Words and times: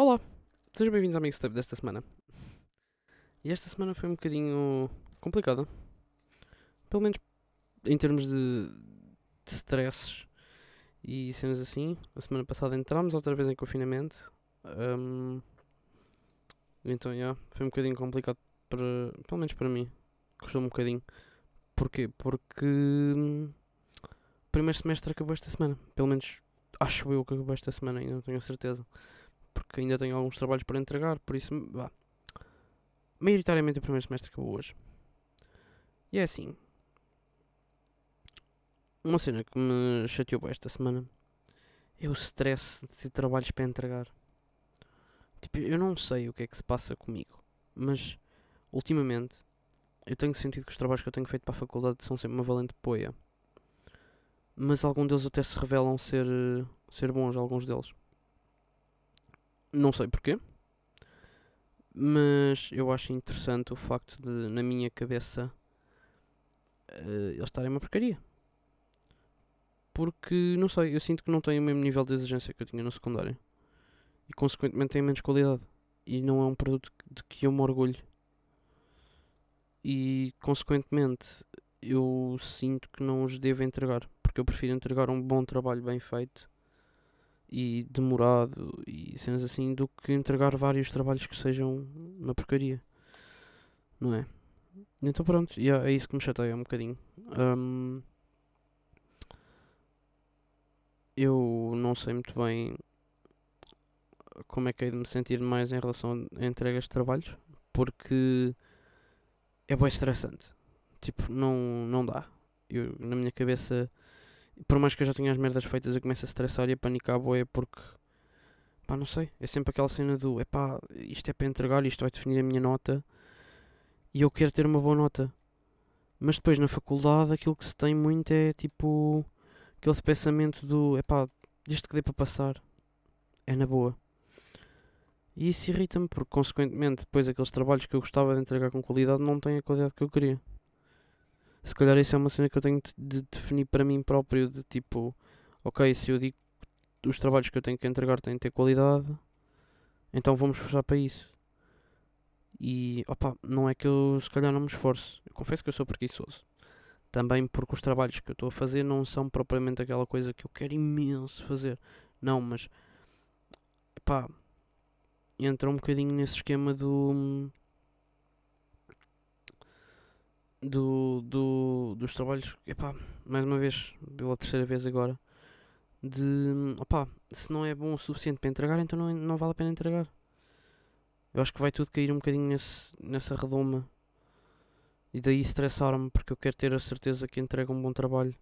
Olá, 0.00 0.20
sejam 0.74 0.92
bem-vindos 0.92 1.16
ao 1.16 1.20
Mixtape 1.20 1.52
desta 1.52 1.74
semana. 1.74 2.04
E 3.42 3.50
esta 3.50 3.68
semana 3.68 3.94
foi 3.94 4.08
um 4.08 4.12
bocadinho 4.12 4.88
complicada. 5.20 5.66
Pelo 6.88 7.02
menos 7.02 7.18
em 7.84 7.98
termos 7.98 8.24
de, 8.24 8.70
de 9.44 9.54
e 11.02 11.32
cenas 11.32 11.58
assim. 11.58 11.96
A 12.14 12.20
semana 12.20 12.44
passada 12.44 12.76
entramos 12.76 13.12
outra 13.12 13.34
vez 13.34 13.48
em 13.48 13.56
confinamento. 13.56 14.14
Um, 14.64 15.40
então, 16.84 17.12
yeah, 17.12 17.36
foi 17.50 17.66
um 17.66 17.68
bocadinho 17.68 17.96
complicado 17.96 18.38
para, 18.68 18.78
pelo 19.26 19.38
menos 19.40 19.52
para 19.52 19.68
mim. 19.68 19.90
Custou 20.38 20.60
um 20.60 20.66
bocadinho. 20.66 21.02
Porquê? 21.74 22.06
Porque 22.16 22.64
hum, 22.64 23.50
o 24.04 24.50
primeiro 24.52 24.78
semestre 24.78 25.10
acabou 25.10 25.34
esta 25.34 25.50
semana. 25.50 25.76
Pelo 25.96 26.06
menos 26.06 26.40
acho 26.78 27.12
eu 27.12 27.24
que 27.24 27.34
acabou 27.34 27.52
esta 27.52 27.72
semana, 27.72 27.98
ainda 27.98 28.12
não 28.12 28.22
tenho 28.22 28.40
certeza. 28.40 28.86
Porque 29.52 29.80
ainda 29.80 29.98
tenho 29.98 30.16
alguns 30.16 30.36
trabalhos 30.36 30.62
para 30.62 30.78
entregar, 30.78 31.18
por 31.20 31.36
isso, 31.36 31.68
vá. 31.70 31.90
Maioritariamente 33.20 33.78
o 33.78 33.82
primeiro 33.82 34.06
semestre 34.06 34.30
acabou 34.30 34.56
hoje. 34.56 34.74
E 36.12 36.18
é 36.18 36.22
assim. 36.22 36.56
Uma 39.02 39.18
cena 39.18 39.42
que 39.44 39.58
me 39.58 40.06
chateou 40.08 40.48
esta 40.48 40.68
semana 40.68 41.04
é 42.00 42.08
o 42.08 42.12
stress 42.12 42.86
de 42.86 42.96
ter 42.96 43.10
trabalhos 43.10 43.50
para 43.50 43.64
entregar. 43.64 44.06
Tipo, 45.40 45.58
eu 45.58 45.78
não 45.78 45.96
sei 45.96 46.28
o 46.28 46.32
que 46.32 46.42
é 46.42 46.46
que 46.46 46.56
se 46.56 46.62
passa 46.62 46.96
comigo, 46.96 47.42
mas 47.74 48.18
ultimamente 48.72 49.34
eu 50.06 50.16
tenho 50.16 50.34
sentido 50.34 50.64
que 50.64 50.72
os 50.72 50.76
trabalhos 50.78 51.02
que 51.02 51.08
eu 51.08 51.12
tenho 51.12 51.26
feito 51.26 51.42
para 51.42 51.54
a 51.54 51.58
faculdade 51.58 52.02
são 52.02 52.16
sempre 52.16 52.36
uma 52.36 52.42
valente 52.42 52.74
poia. 52.80 53.14
Mas 54.56 54.84
alguns 54.84 55.06
deles 55.06 55.26
até 55.26 55.42
se 55.42 55.58
revelam 55.58 55.96
ser, 55.96 56.26
ser 56.88 57.12
bons, 57.12 57.36
alguns 57.36 57.64
deles. 57.66 57.92
Não 59.72 59.92
sei 59.92 60.08
porquê. 60.08 60.38
Mas 61.94 62.70
eu 62.72 62.92
acho 62.92 63.12
interessante 63.12 63.72
o 63.72 63.76
facto 63.76 64.20
de, 64.22 64.48
na 64.48 64.62
minha 64.62 64.90
cabeça, 64.90 65.52
uh, 66.90 67.30
eles 67.30 67.44
estarem 67.44 67.70
uma 67.70 67.80
porcaria. 67.80 68.18
Porque, 69.92 70.54
não 70.56 70.68
sei, 70.68 70.94
eu 70.94 71.00
sinto 71.00 71.24
que 71.24 71.30
não 71.30 71.40
têm 71.40 71.58
o 71.58 71.62
mesmo 71.62 71.82
nível 71.82 72.04
de 72.04 72.14
exigência 72.14 72.54
que 72.54 72.62
eu 72.62 72.66
tinha 72.66 72.84
no 72.84 72.92
secundário. 72.92 73.36
E, 74.28 74.32
consequentemente, 74.32 74.92
têm 74.92 75.02
menos 75.02 75.20
qualidade. 75.20 75.62
E 76.06 76.22
não 76.22 76.40
é 76.40 76.46
um 76.46 76.54
produto 76.54 76.92
de 77.10 77.22
que 77.24 77.46
eu 77.46 77.52
me 77.52 77.60
orgulho. 77.60 78.00
E, 79.84 80.32
consequentemente, 80.40 81.26
eu 81.82 82.36
sinto 82.40 82.88
que 82.90 83.02
não 83.02 83.24
os 83.24 83.38
devo 83.38 83.64
entregar. 83.64 84.08
Porque 84.22 84.40
eu 84.40 84.44
prefiro 84.44 84.72
entregar 84.72 85.10
um 85.10 85.20
bom 85.20 85.44
trabalho 85.44 85.82
bem 85.82 85.98
feito 85.98 86.48
e 87.50 87.86
demorado 87.90 88.82
e 88.86 89.18
cenas 89.18 89.42
assim 89.42 89.74
do 89.74 89.88
que 89.88 90.12
entregar 90.12 90.56
vários 90.56 90.90
trabalhos 90.90 91.26
que 91.26 91.36
sejam 91.36 91.86
uma 92.18 92.34
porcaria. 92.34 92.82
Não 94.00 94.14
é? 94.14 94.26
Então 95.02 95.24
pronto, 95.24 95.58
yeah, 95.58 95.88
é 95.88 95.92
isso 95.92 96.08
que 96.08 96.14
me 96.14 96.20
chateia 96.20 96.54
um 96.54 96.60
bocadinho. 96.60 96.96
Um, 97.38 98.02
eu 101.16 101.72
não 101.76 101.94
sei 101.94 102.14
muito 102.14 102.34
bem 102.34 102.76
como 104.46 104.68
é 104.68 104.72
que 104.72 104.84
hei 104.84 104.90
de 104.90 104.96
me 104.96 105.06
sentir 105.06 105.40
mais 105.40 105.72
em 105.72 105.78
relação 105.80 106.26
a 106.36 106.46
entregas 106.46 106.84
de 106.84 106.90
trabalhos 106.90 107.36
porque 107.72 108.54
é 109.66 109.76
bem 109.76 109.88
estressante. 109.88 110.50
Tipo, 111.00 111.32
não, 111.32 111.86
não 111.86 112.04
dá. 112.04 112.26
Eu, 112.68 112.94
na 112.98 113.16
minha 113.16 113.32
cabeça 113.32 113.90
por 114.66 114.78
mais 114.78 114.94
que 114.94 115.02
eu 115.02 115.06
já 115.06 115.14
tenha 115.14 115.30
as 115.30 115.38
merdas 115.38 115.64
feitas, 115.64 115.94
eu 115.94 116.00
começo 116.00 116.24
a 116.24 116.28
estressar 116.28 116.68
e 116.68 116.72
a 116.72 116.76
panicar 116.76 117.16
a 117.16 117.18
boia 117.18 117.46
porque, 117.46 117.80
pá, 118.86 118.96
não 118.96 119.06
sei. 119.06 119.30
É 119.38 119.46
sempre 119.46 119.70
aquela 119.70 119.88
cena 119.88 120.16
do, 120.16 120.40
é 120.40 120.44
pá, 120.44 120.78
isto 120.96 121.30
é 121.30 121.32
para 121.32 121.46
entregar, 121.46 121.84
isto 121.86 122.00
vai 122.00 122.10
definir 122.10 122.40
a 122.40 122.42
minha 122.42 122.60
nota 122.60 123.04
e 124.12 124.22
eu 124.22 124.30
quero 124.30 124.50
ter 124.52 124.66
uma 124.66 124.80
boa 124.80 124.96
nota. 124.96 125.32
Mas 126.20 126.36
depois 126.36 126.58
na 126.58 126.68
faculdade 126.68 127.32
aquilo 127.32 127.54
que 127.54 127.64
se 127.64 127.76
tem 127.76 127.94
muito 127.94 128.32
é 128.32 128.52
tipo 128.52 129.24
aquele 129.80 130.02
pensamento 130.02 130.66
do, 130.66 130.96
é 130.98 131.02
pá, 131.02 131.28
isto 131.68 131.88
que 131.88 131.94
dê 131.94 132.02
para 132.02 132.12
passar 132.12 132.60
é 133.46 133.54
na 133.54 133.66
boa. 133.66 133.96
E 135.36 135.48
isso 135.50 135.70
irrita-me 135.70 136.08
porque, 136.08 136.30
consequentemente, 136.30 137.02
depois 137.02 137.28
aqueles 137.28 137.50
trabalhos 137.52 137.86
que 137.86 137.94
eu 137.94 138.00
gostava 138.00 138.34
de 138.34 138.40
entregar 138.40 138.72
com 138.72 138.82
qualidade 138.82 139.22
não 139.22 139.38
têm 139.38 139.58
a 139.58 139.62
qualidade 139.62 139.94
que 139.94 140.02
eu 140.02 140.10
queria 140.10 140.40
se 141.62 141.74
calhar 141.74 141.96
isso 141.98 142.14
é 142.14 142.18
uma 142.18 142.28
cena 142.28 142.48
que 142.48 142.56
eu 142.56 142.62
tenho 142.62 142.80
de 142.96 143.22
definir 143.30 143.66
para 143.66 143.84
mim 143.84 144.02
próprio, 144.02 144.48
de 144.48 144.62
tipo, 144.64 145.14
ok, 145.64 145.94
se 145.94 146.10
eu 146.10 146.18
digo 146.18 146.36
que 147.02 147.08
os 147.08 147.18
trabalhos 147.18 147.48
que 147.50 147.58
eu 147.58 147.62
tenho 147.62 147.78
que 147.78 147.86
entregar 147.86 148.20
têm 148.20 148.34
de 148.34 148.40
ter 148.40 148.50
qualidade, 148.50 149.16
então 150.12 150.34
vamos 150.36 150.56
esforçar 150.56 150.82
para 150.82 150.96
isso. 150.96 151.28
E, 152.60 153.04
opa, 153.06 153.36
não 153.42 153.68
é 153.68 153.74
que 153.74 153.86
eu 153.86 154.18
se 154.20 154.30
calhar 154.30 154.52
não 154.52 154.60
me 154.60 154.66
esforço, 154.66 155.22
eu 155.26 155.32
confesso 155.32 155.62
que 155.62 155.68
eu 155.68 155.72
sou 155.72 155.86
preguiçoso. 155.86 156.44
Também 157.10 157.46
porque 157.46 157.74
os 157.74 157.80
trabalhos 157.80 158.20
que 158.20 158.30
eu 158.30 158.34
estou 158.34 158.48
a 158.48 158.52
fazer 158.52 158.82
não 158.82 159.04
são 159.04 159.30
propriamente 159.30 159.80
aquela 159.80 160.06
coisa 160.06 160.34
que 160.34 160.44
eu 160.44 160.50
quero 160.52 160.74
imenso 160.74 161.44
fazer. 161.46 161.78
Não, 162.20 162.40
mas, 162.40 162.68
pá, 164.04 164.28
entra 165.38 165.70
um 165.70 165.76
bocadinho 165.76 166.12
nesse 166.12 166.36
esquema 166.36 166.74
do 166.74 167.50
do, 170.62 171.22
do, 171.22 171.94
dos 171.96 172.14
trabalhos, 172.14 172.56
epá, 172.66 172.94
mais 173.24 173.44
uma 173.44 173.58
vez, 173.58 173.94
pela 174.16 174.36
terceira 174.36 174.66
vez 174.66 174.84
agora, 174.86 175.18
de 176.02 176.76
opá, 176.78 177.08
se 177.30 177.52
não 177.52 177.64
é 177.64 177.74
bom 177.74 177.94
o 177.94 177.98
suficiente 177.98 178.38
para 178.38 178.50
entregar, 178.50 178.78
então 178.78 178.98
não, 178.98 179.14
não 179.14 179.36
vale 179.36 179.52
a 179.52 179.54
pena 179.54 179.70
entregar. 179.70 180.08
Eu 181.32 181.42
acho 181.42 181.52
que 181.52 181.60
vai 181.60 181.70
tudo 181.70 181.90
cair 181.90 182.10
um 182.10 182.16
bocadinho 182.16 182.48
nesse, 182.48 182.94
nessa 183.02 183.34
redoma. 183.34 183.88
E 185.12 185.20
daí 185.20 185.40
estressar-me 185.40 186.10
porque 186.10 186.32
eu 186.32 186.36
quero 186.36 186.56
ter 186.56 186.72
a 186.74 186.78
certeza 186.78 187.26
que 187.26 187.40
entrego 187.40 187.72
um 187.72 187.80
bom 187.80 187.92
trabalho. 187.92 188.34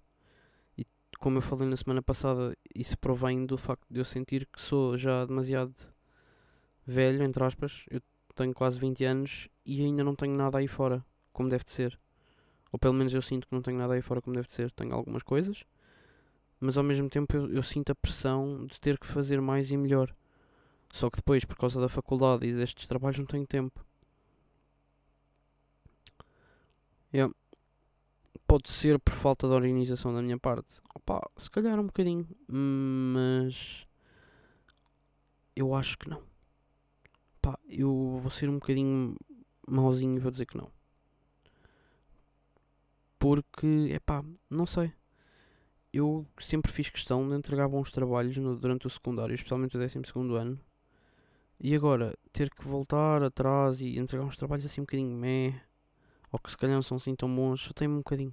E 0.79 0.87
como 1.19 1.39
eu 1.39 1.43
falei 1.43 1.69
na 1.69 1.77
semana 1.77 2.03
passada, 2.03 2.57
isso 2.75 2.99
provém 2.99 3.47
do 3.47 3.59
facto 3.59 3.87
de 3.91 4.01
eu 4.01 4.05
sentir 4.05 4.47
que 4.47 4.61
sou 4.61 4.97
já 4.97 5.25
demasiado 5.25 5.75
velho, 6.87 7.23
entre 7.23 7.43
aspas. 7.45 7.85
Eu 7.91 8.01
tenho 8.35 8.55
quase 8.55 8.79
20 8.79 9.05
anos 9.05 9.49
e 9.65 9.83
ainda 9.83 10.05
não 10.05 10.15
tenho 10.15 10.37
nada 10.37 10.59
aí 10.59 10.69
fora, 10.69 11.05
como 11.33 11.49
deve 11.49 11.65
de 11.65 11.73
ser. 11.73 11.99
Ou 12.77 12.79
pelo 12.79 12.93
menos 12.93 13.15
eu 13.15 13.23
sinto 13.23 13.49
que 13.49 13.55
não 13.55 13.63
tenho 13.63 13.79
nada 13.79 13.95
aí 13.95 14.03
fora 14.03 14.21
como 14.21 14.37
deve 14.37 14.53
ser. 14.53 14.71
Tenho 14.71 14.93
algumas 14.93 15.23
coisas, 15.23 15.65
mas 16.61 16.77
ao 16.77 16.85
mesmo 16.85 17.09
tempo 17.09 17.35
eu, 17.35 17.51
eu 17.51 17.63
sinto 17.63 17.91
a 17.91 17.95
pressão 17.95 18.67
de 18.67 18.79
ter 18.79 18.99
que 18.99 19.07
fazer 19.07 19.41
mais 19.41 19.71
e 19.71 19.79
melhor. 19.79 20.15
Só 20.93 21.09
que 21.09 21.17
depois, 21.17 21.43
por 21.47 21.57
causa 21.57 21.81
da 21.81 21.89
faculdade 21.89 22.47
e 22.47 22.53
destes 22.53 22.87
trabalhos, 22.87 23.19
não 23.19 23.25
tenho 23.25 23.47
tempo. 23.47 23.83
Yeah. 27.15 27.35
Pode 28.47 28.69
ser 28.69 28.99
por 28.99 29.15
falta 29.15 29.49
de 29.49 29.55
organização 29.55 30.15
da 30.15 30.21
minha 30.21 30.39
parte. 30.39 30.69
Opa, 30.95 31.31
se 31.35 31.51
calhar 31.51 31.81
um 31.81 31.87
bocadinho, 31.87 32.29
mas 32.47 33.87
eu 35.57 35.75
acho 35.75 35.97
que 35.97 36.11
não. 36.11 36.23
Eu 37.67 38.19
vou 38.21 38.31
ser 38.31 38.51
um 38.51 38.59
bocadinho 38.59 39.17
mauzinho 39.67 40.17
e 40.17 40.21
vou 40.21 40.31
dizer 40.31 40.45
que 40.45 40.59
não 40.59 40.76
porque, 43.35 43.91
é 43.93 43.99
pá, 43.99 44.25
não 44.49 44.67
sei. 44.67 44.93
Eu 45.93 46.27
sempre 46.39 46.71
fiz 46.71 46.89
questão 46.91 47.29
de 47.29 47.35
entregar 47.35 47.69
bons 47.69 47.91
trabalhos 47.91 48.37
no, 48.37 48.57
durante 48.57 48.87
o 48.87 48.91
secundário, 48.91 49.35
especialmente 49.35 49.77
o 49.77 49.81
12 49.81 49.99
ano. 50.39 50.61
E 51.59 51.75
agora, 51.75 52.17
ter 52.33 52.51
que 52.51 52.65
voltar 52.65 53.23
atrás 53.23 53.81
e 53.81 53.99
entregar 53.99 54.25
uns 54.25 54.37
trabalhos 54.37 54.65
assim 54.67 54.81
um 54.81 54.85
bocadinho 54.85 55.17
meh, 55.17 55.61
ou 56.31 56.39
que 56.39 56.51
se 56.51 56.57
calhar 56.57 56.77
não 56.77 56.83
são 56.83 56.99
assim 56.99 57.17
tão 57.17 57.35
bons, 57.35 57.63
só 57.63 57.73
tem 57.73 57.89
um 57.89 57.99
bocadinho. 57.99 58.33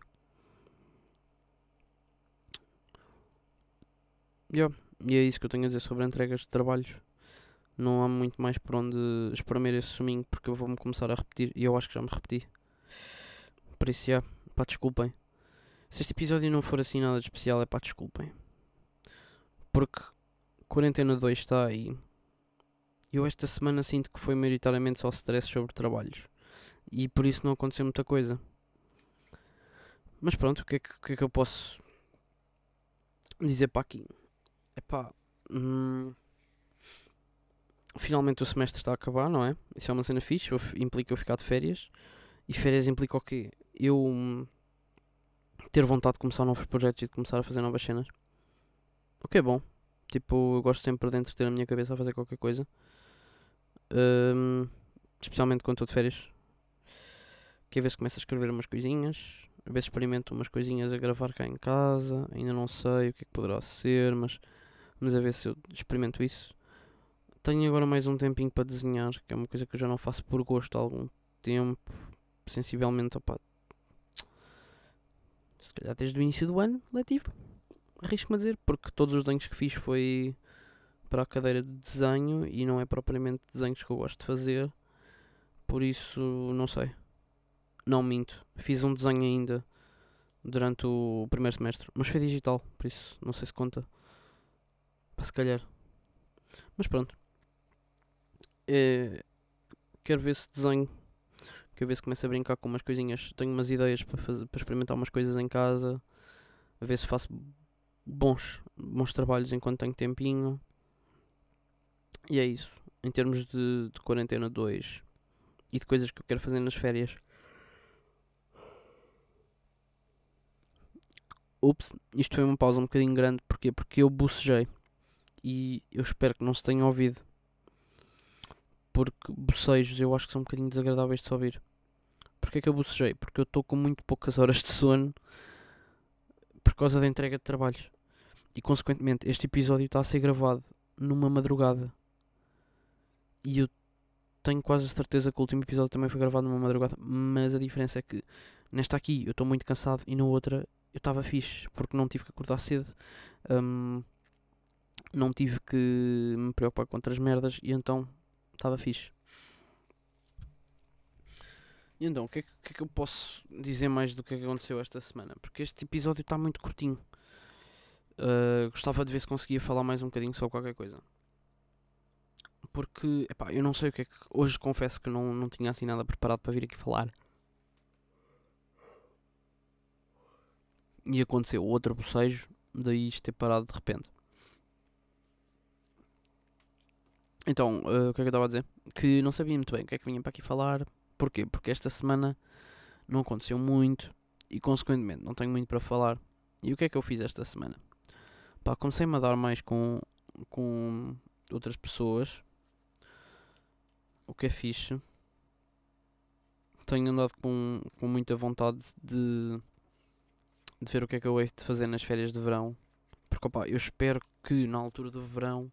Yeah. 4.53 4.73
E 5.05 5.15
é 5.15 5.23
isso 5.23 5.39
que 5.39 5.45
eu 5.45 5.49
tenho 5.49 5.65
a 5.65 5.67
dizer 5.67 5.79
sobre 5.79 6.05
entregas 6.05 6.41
de 6.41 6.49
trabalhos. 6.49 6.95
Não 7.77 8.03
há 8.03 8.07
muito 8.07 8.41
mais 8.41 8.57
por 8.57 8.75
onde 8.75 8.97
espremer 9.33 9.73
esse 9.73 9.87
suminho, 9.87 10.25
porque 10.29 10.49
eu 10.49 10.55
vou-me 10.55 10.77
começar 10.77 11.09
a 11.11 11.15
repetir, 11.15 11.51
e 11.55 11.63
eu 11.63 11.75
acho 11.75 11.87
que 11.87 11.95
já 11.95 12.01
me 12.01 12.09
repeti. 12.11 12.47
Por 13.79 13.89
isso, 13.89 14.11
yeah. 14.11 14.27
Pá, 14.55 14.63
desculpem. 14.65 15.13
Se 15.89 16.01
este 16.01 16.11
episódio 16.11 16.51
não 16.51 16.61
for 16.61 16.79
assim 16.79 17.01
nada 17.01 17.19
de 17.19 17.25
especial, 17.25 17.61
é 17.61 17.65
pá, 17.65 17.79
desculpem. 17.79 18.31
Porque 19.71 20.01
Quarentena 20.67 21.15
2 21.15 21.39
está 21.39 21.65
aí. 21.65 21.97
Eu 23.11 23.25
esta 23.25 23.47
semana 23.47 23.83
sinto 23.83 24.11
que 24.11 24.19
foi 24.19 24.35
maioritariamente 24.35 25.01
só 25.01 25.09
stress 25.09 25.47
sobre 25.47 25.73
trabalhos. 25.73 26.23
E 26.91 27.07
por 27.07 27.25
isso 27.25 27.41
não 27.43 27.53
aconteceu 27.53 27.85
muita 27.85 28.03
coisa. 28.03 28.39
Mas 30.21 30.35
pronto, 30.35 30.61
o 30.61 30.65
que 30.65 30.75
é 30.75 30.79
que, 30.79 30.99
que, 30.99 31.13
é 31.13 31.15
que 31.15 31.23
eu 31.23 31.29
posso 31.29 31.81
dizer 33.39 33.67
para 33.67 33.81
aqui? 33.81 34.05
É 34.75 34.81
pá. 34.81 35.11
Hum, 35.49 36.13
finalmente 37.97 38.43
o 38.43 38.45
semestre 38.45 38.79
está 38.79 38.91
a 38.91 38.95
acabar, 38.95 39.29
não 39.29 39.45
é? 39.45 39.55
Isso 39.75 39.89
é 39.89 39.93
uma 39.93 40.03
cena 40.03 40.21
fixe. 40.21 40.49
Implica 40.75 41.13
eu 41.13 41.17
ficar 41.17 41.35
de 41.35 41.43
férias. 41.43 41.89
E 42.47 42.53
férias 42.53 42.87
implica 42.87 43.17
o 43.17 43.21
quê? 43.21 43.51
Eu 43.73 43.97
hum, 44.05 44.45
ter 45.71 45.85
vontade 45.85 46.13
de 46.13 46.19
começar 46.19 46.45
novos 46.45 46.65
projetos 46.65 47.01
e 47.01 47.05
de 47.05 47.11
começar 47.11 47.39
a 47.39 47.43
fazer 47.43 47.61
novas 47.61 47.81
cenas. 47.81 48.07
O 49.23 49.27
que 49.27 49.37
é 49.37 49.41
bom. 49.41 49.61
Tipo, 50.07 50.57
eu 50.57 50.61
gosto 50.61 50.83
sempre 50.83 51.09
de 51.09 51.17
entreter 51.17 51.47
a 51.47 51.51
minha 51.51 51.65
cabeça 51.65 51.93
a 51.93 51.97
fazer 51.97 52.13
qualquer 52.13 52.37
coisa. 52.37 52.67
hum, 53.91 54.67
especialmente 55.21 55.63
quando 55.63 55.75
estou 55.75 55.87
de 55.87 55.93
férias. 55.93 56.29
Que 57.69 57.79
a 57.79 57.81
ver 57.81 57.89
se 57.89 57.97
começo 57.97 58.19
a 58.19 58.21
escrever 58.21 58.49
umas 58.49 58.67
coisinhas, 58.67 59.49
ver 59.65 59.81
se 59.81 59.87
experimento 59.87 60.35
umas 60.35 60.47
coisinhas 60.47 60.93
a 60.93 60.97
gravar 60.97 61.33
cá 61.33 61.47
em 61.47 61.55
casa. 61.55 62.27
Ainda 62.31 62.53
não 62.53 62.67
sei 62.67 63.09
o 63.09 63.13
que 63.13 63.23
é 63.23 63.25
que 63.25 63.31
poderá 63.33 63.59
ser, 63.61 64.13
mas, 64.13 64.39
mas 64.99 65.15
a 65.15 65.19
ver 65.19 65.33
se 65.33 65.47
eu 65.47 65.57
experimento 65.73 66.21
isso. 66.21 66.53
Tenho 67.41 67.67
agora 67.67 67.85
mais 67.85 68.05
um 68.05 68.15
tempinho 68.15 68.51
para 68.51 68.63
desenhar, 68.63 69.11
que 69.27 69.33
é 69.33 69.35
uma 69.35 69.47
coisa 69.47 69.65
que 69.65 69.75
eu 69.75 69.79
já 69.79 69.87
não 69.87 69.97
faço 69.97 70.23
por 70.23 70.43
gosto 70.43 70.77
há 70.77 70.81
algum 70.81 71.07
tempo. 71.41 71.91
Sensivelmente, 72.45 73.17
opa, 73.17 73.39
se 75.63 75.73
calhar 75.73 75.95
desde 75.95 76.19
o 76.19 76.21
início 76.21 76.45
do 76.45 76.59
ano 76.59 76.81
letivo. 76.91 77.31
Arrisco-me 78.01 78.35
a 78.35 78.37
dizer, 78.37 78.57
porque 78.65 78.91
todos 78.91 79.15
os 79.15 79.23
desenhos 79.23 79.47
que 79.47 79.55
fiz 79.55 79.73
foi 79.73 80.35
para 81.09 81.21
a 81.21 81.25
cadeira 81.25 81.63
de 81.63 81.69
desenho 81.69 82.45
e 82.45 82.65
não 82.65 82.81
é 82.81 82.85
propriamente 82.85 83.41
desenhos 83.53 83.81
que 83.81 83.89
eu 83.89 83.97
gosto 83.97 84.19
de 84.19 84.25
fazer. 84.25 84.71
Por 85.65 85.81
isso, 85.81 86.19
não 86.53 86.67
sei. 86.67 86.91
Não 87.85 88.03
minto. 88.03 88.45
Fiz 88.57 88.83
um 88.83 88.93
desenho 88.93 89.21
ainda 89.21 89.65
durante 90.43 90.85
o 90.85 91.27
primeiro 91.29 91.55
semestre, 91.55 91.87
mas 91.93 92.07
foi 92.07 92.19
digital, 92.19 92.59
por 92.77 92.87
isso 92.87 93.17
não 93.23 93.31
sei 93.31 93.45
se 93.45 93.53
conta. 93.53 93.87
Para 95.15 95.25
se 95.25 95.31
calhar. 95.31 95.65
Mas 96.75 96.87
pronto. 96.87 97.17
É, 98.67 99.23
quero 100.03 100.21
ver 100.21 100.35
se 100.35 100.47
desenho 100.51 100.89
que 101.83 101.85
eu 101.85 101.87
ver 101.89 101.95
se 101.95 102.01
começo 102.01 102.25
a 102.25 102.29
brincar 102.29 102.55
com 102.55 102.69
umas 102.69 102.81
coisinhas. 102.81 103.33
Tenho 103.35 103.51
umas 103.51 103.69
ideias 103.69 104.03
para, 104.03 104.17
fazer, 104.17 104.45
para 104.47 104.57
experimentar 104.57 104.95
umas 104.95 105.09
coisas 105.09 105.37
em 105.37 105.47
casa, 105.47 106.01
a 106.79 106.85
ver 106.85 106.97
se 106.97 107.05
faço 107.05 107.27
bons, 108.05 108.61
bons 108.77 109.11
trabalhos 109.11 109.51
enquanto 109.51 109.79
tenho 109.79 109.93
tempinho. 109.93 110.59
E 112.29 112.39
é 112.39 112.45
isso. 112.45 112.71
Em 113.03 113.11
termos 113.11 113.45
de, 113.45 113.89
de 113.93 113.99
quarentena 114.01 114.49
2 114.49 115.01
e 115.73 115.79
de 115.79 115.85
coisas 115.85 116.09
que 116.09 116.21
eu 116.21 116.25
quero 116.25 116.39
fazer 116.39 116.59
nas 116.59 116.73
férias. 116.73 117.15
Ups, 121.61 121.91
isto 122.15 122.35
foi 122.35 122.43
uma 122.43 122.57
pausa 122.57 122.79
um 122.79 122.83
bocadinho 122.83 123.13
grande. 123.13 123.41
Porquê? 123.47 123.71
Porque 123.71 124.01
eu 124.01 124.09
bocejei. 124.09 124.67
E 125.43 125.83
eu 125.91 126.01
espero 126.01 126.33
que 126.33 126.43
não 126.43 126.53
se 126.53 126.63
tenha 126.63 126.85
ouvido 126.85 127.21
porque 128.93 129.33
bocejos 129.35 129.99
eu 129.99 130.15
acho 130.15 130.27
que 130.27 130.31
são 130.31 130.41
um 130.41 130.43
bocadinho 130.45 130.69
desagradáveis 130.69 131.19
de 131.19 131.27
se 131.27 131.33
ouvir. 131.33 131.61
Porquê 132.53 132.59
é 132.59 132.61
que 132.61 132.69
eu 132.69 132.73
bocejei? 132.73 133.15
Porque 133.15 133.41
eu 133.41 133.43
estou 133.43 133.63
com 133.63 133.75
muito 133.75 134.03
poucas 134.03 134.37
horas 134.37 134.57
de 134.57 134.71
sono 134.71 135.11
por 136.63 136.75
causa 136.75 136.99
da 136.99 137.07
entrega 137.07 137.35
de 137.35 137.43
trabalhos. 137.43 137.89
E 138.55 138.61
consequentemente 138.61 139.27
este 139.27 139.47
episódio 139.47 139.85
está 139.85 139.99
a 139.99 140.03
ser 140.03 140.19
gravado 140.19 140.63
numa 140.95 141.31
madrugada. 141.31 141.91
E 143.43 143.57
eu 143.57 143.67
tenho 144.43 144.61
quase 144.61 144.85
a 144.85 144.87
certeza 144.87 145.31
que 145.31 145.39
o 145.39 145.41
último 145.41 145.63
episódio 145.63 145.89
também 145.89 146.09
foi 146.09 146.19
gravado 146.19 146.47
numa 146.47 146.59
madrugada. 146.59 146.95
Mas 146.99 147.55
a 147.55 147.57
diferença 147.57 147.97
é 147.97 148.03
que 148.03 148.23
nesta 148.71 148.97
aqui 148.97 149.25
eu 149.25 149.31
estou 149.31 149.47
muito 149.47 149.65
cansado 149.65 150.03
e 150.05 150.15
na 150.15 150.23
outra 150.23 150.57
eu 150.93 150.99
estava 150.99 151.23
fixe 151.23 151.67
porque 151.73 151.97
não 151.97 152.07
tive 152.07 152.23
que 152.23 152.29
acordar 152.29 152.59
cedo. 152.59 152.93
Um, 153.49 154.03
não 155.11 155.31
tive 155.31 155.59
que 155.61 156.35
me 156.37 156.53
preocupar 156.53 156.85
com 156.85 156.97
outras 156.97 157.17
merdas 157.17 157.59
e 157.63 157.71
então 157.71 158.07
estava 158.53 158.77
fixe. 158.77 159.09
E 161.99 162.05
então, 162.05 162.25
o 162.25 162.29
que, 162.29 162.39
é, 162.39 162.41
que, 162.41 162.49
é 162.71 162.73
que 162.73 162.81
eu 162.81 162.87
posso 162.87 163.43
dizer 163.49 163.87
mais 163.87 164.13
do 164.13 164.23
que, 164.23 164.33
é 164.33 164.37
aconteceu 164.37 164.79
esta 164.79 164.99
semana? 164.99 165.35
Porque 165.41 165.63
este 165.63 165.85
episódio 165.85 166.21
está 166.21 166.37
muito 166.37 166.59
curtinho. 166.59 166.99
Uh, 168.13 168.69
gostava 168.71 169.03
de 169.03 169.11
ver 169.11 169.19
se 169.19 169.27
conseguia 169.27 169.59
falar 169.59 169.83
mais 169.83 170.01
um 170.01 170.07
bocadinho 170.07 170.33
sobre 170.33 170.51
qualquer 170.51 170.75
coisa. 170.75 170.99
Porque, 172.71 173.27
epá, 173.29 173.51
eu 173.53 173.63
não 173.63 173.73
sei 173.73 173.89
o 173.89 173.91
que 173.91 174.01
é 174.01 174.05
que. 174.05 174.11
Hoje 174.29 174.57
confesso 174.57 174.99
que 174.99 175.09
não, 175.09 175.33
não 175.33 175.47
tinha 175.49 175.69
assim 175.69 175.85
nada 175.85 176.03
preparado 176.03 176.39
para 176.39 176.53
vir 176.53 176.63
aqui 176.63 176.75
falar. 176.75 177.11
E 181.05 181.21
aconteceu 181.21 181.63
outro 181.63 181.93
bocejo, 181.93 182.47
daí 182.73 183.09
isto 183.09 183.23
ter 183.23 183.33
parado 183.33 183.65
de 183.65 183.73
repente. 183.73 184.09
Então, 187.45 187.79
uh, 187.79 188.09
o 188.09 188.13
que 188.13 188.21
é 188.21 188.23
que 188.23 188.27
eu 188.27 188.27
estava 188.27 188.45
a 188.45 188.47
dizer? 188.47 188.65
Que 188.95 189.21
não 189.21 189.31
sabia 189.31 189.55
muito 189.55 189.73
bem 189.73 189.83
o 189.83 189.87
que 189.87 189.95
é 189.95 189.97
que 189.97 190.05
vinha 190.05 190.21
para 190.21 190.29
aqui 190.29 190.41
falar. 190.41 190.85
Porquê? 191.23 191.45
Porque 191.45 191.71
esta 191.71 191.89
semana 191.89 192.37
não 193.07 193.21
aconteceu 193.21 193.57
muito 193.57 194.13
e, 194.49 194.59
consequentemente, 194.59 195.23
não 195.23 195.33
tenho 195.33 195.49
muito 195.49 195.69
para 195.69 195.79
falar. 195.79 196.19
E 196.61 196.73
o 196.73 196.75
que 196.75 196.83
é 196.83 196.89
que 196.89 196.97
eu 196.97 197.01
fiz 197.01 197.21
esta 197.21 197.45
semana? 197.45 197.77
Pá, 198.61 198.75
comecei-me 198.75 199.15
a 199.15 199.19
dar 199.21 199.37
mais 199.37 199.61
com, 199.61 200.01
com 200.49 201.15
outras 201.49 201.77
pessoas. 201.77 202.43
O 204.27 204.33
que 204.33 204.47
é 204.47 204.49
fixe. 204.49 205.01
Tenho 206.85 207.09
andado 207.09 207.31
com, 207.41 207.81
com 207.97 208.07
muita 208.09 208.35
vontade 208.35 208.83
de, 209.01 209.61
de 210.81 210.91
ver 210.91 211.03
o 211.03 211.07
que 211.07 211.15
é 211.15 211.21
que 211.21 211.27
eu 211.27 211.39
hei 211.39 211.45
de 211.45 211.63
fazer 211.63 211.87
nas 211.87 212.03
férias 212.03 212.33
de 212.33 212.39
verão. 212.41 212.75
Porque, 213.29 213.47
opa, 213.47 213.65
eu 213.65 213.77
espero 213.77 214.19
que 214.43 214.67
na 214.67 214.77
altura 214.77 215.09
do 215.09 215.21
verão 215.21 215.71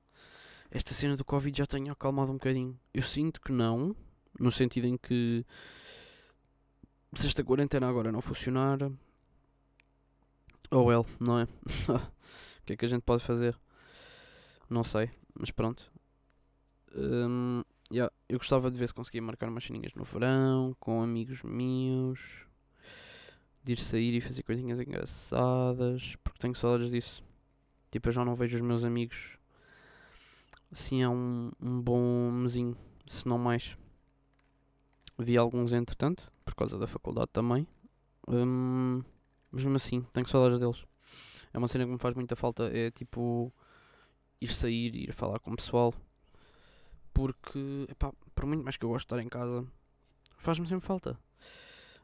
esta 0.71 0.95
cena 0.95 1.17
do 1.17 1.25
Covid 1.25 1.59
já 1.59 1.67
tenha 1.67 1.91
acalmado 1.91 2.31
um 2.31 2.35
bocadinho. 2.35 2.79
Eu 2.95 3.03
sinto 3.03 3.41
que 3.41 3.51
não, 3.51 3.97
no 4.41 4.51
sentido 4.51 4.87
em 4.87 4.97
que 4.97 5.45
se 7.15 7.27
esta 7.27 7.45
quarentena 7.45 7.89
agora 7.89 8.11
não 8.11 8.21
funcionar, 8.21 8.79
oh 10.71 10.85
well, 10.85 11.07
não 11.21 11.39
é? 11.39 11.45
o 11.87 12.65
que 12.65 12.73
é 12.73 12.77
que 12.77 12.85
a 12.85 12.89
gente 12.89 13.03
pode 13.03 13.23
fazer? 13.23 13.57
Não 14.69 14.83
sei, 14.83 15.11
mas 15.39 15.51
pronto. 15.51 15.93
Um, 16.97 17.63
yeah, 17.93 18.13
eu 18.29 18.39
gostava 18.39 18.71
de 18.71 18.79
ver 18.79 18.89
se 18.89 18.95
conseguia 18.95 19.23
marcar 19.23 19.49
umas 19.49 19.65
ceninhas 19.65 19.95
no 19.95 20.05
verão, 20.05 20.75
com 20.81 21.03
amigos 21.03 21.43
meus, 21.43 22.47
de 23.63 23.75
ir 23.75 23.79
sair 23.79 24.17
e 24.17 24.21
fazer 24.21 24.43
coisinhas 24.43 24.81
engraçadas, 24.81 26.17
porque 26.25 26.39
tenho 26.39 26.55
saudades 26.55 26.91
disso. 26.91 27.23
Tipo, 27.91 28.09
eu 28.09 28.13
já 28.13 28.25
não 28.25 28.35
vejo 28.35 28.57
os 28.57 28.63
meus 28.63 28.85
amigos 28.85 29.39
assim 30.73 31.03
há 31.03 31.11
um, 31.11 31.51
um 31.61 31.81
bom 31.81 32.31
mesinho, 32.31 32.77
se 33.07 33.27
não 33.27 33.39
mais. 33.39 33.77
Vi 35.21 35.37
alguns 35.37 35.73
entretanto, 35.73 36.33
por 36.45 36.55
causa 36.55 36.79
da 36.79 36.87
faculdade 36.87 37.29
também. 37.33 37.67
Um, 38.27 39.03
mas 39.51 39.65
mesmo 39.65 39.77
assim, 39.77 40.03
tenho 40.13 40.29
saudades 40.29 40.59
deles. 40.59 40.85
É 41.53 41.59
uma 41.59 41.69
cena 41.69 41.85
que 41.85 41.91
me 41.91 41.99
faz 41.99 42.15
muita 42.15 42.35
falta. 42.35 42.71
É 42.73 42.91
tipo 42.91 43.53
ir 44.41 44.49
sair, 44.49 44.95
ir 44.95 45.13
falar 45.13 45.39
com 45.41 45.53
o 45.53 45.57
pessoal. 45.57 45.93
Porque, 47.13 47.87
epá, 47.89 48.13
por 48.35 48.47
muito 48.47 48.63
mais 48.65 48.77
que 48.77 48.85
eu 48.85 48.89
gosto 48.89 49.07
de 49.07 49.15
estar 49.15 49.23
em 49.23 49.29
casa, 49.29 49.67
faz-me 50.39 50.67
sempre 50.67 50.87
falta. 50.87 51.19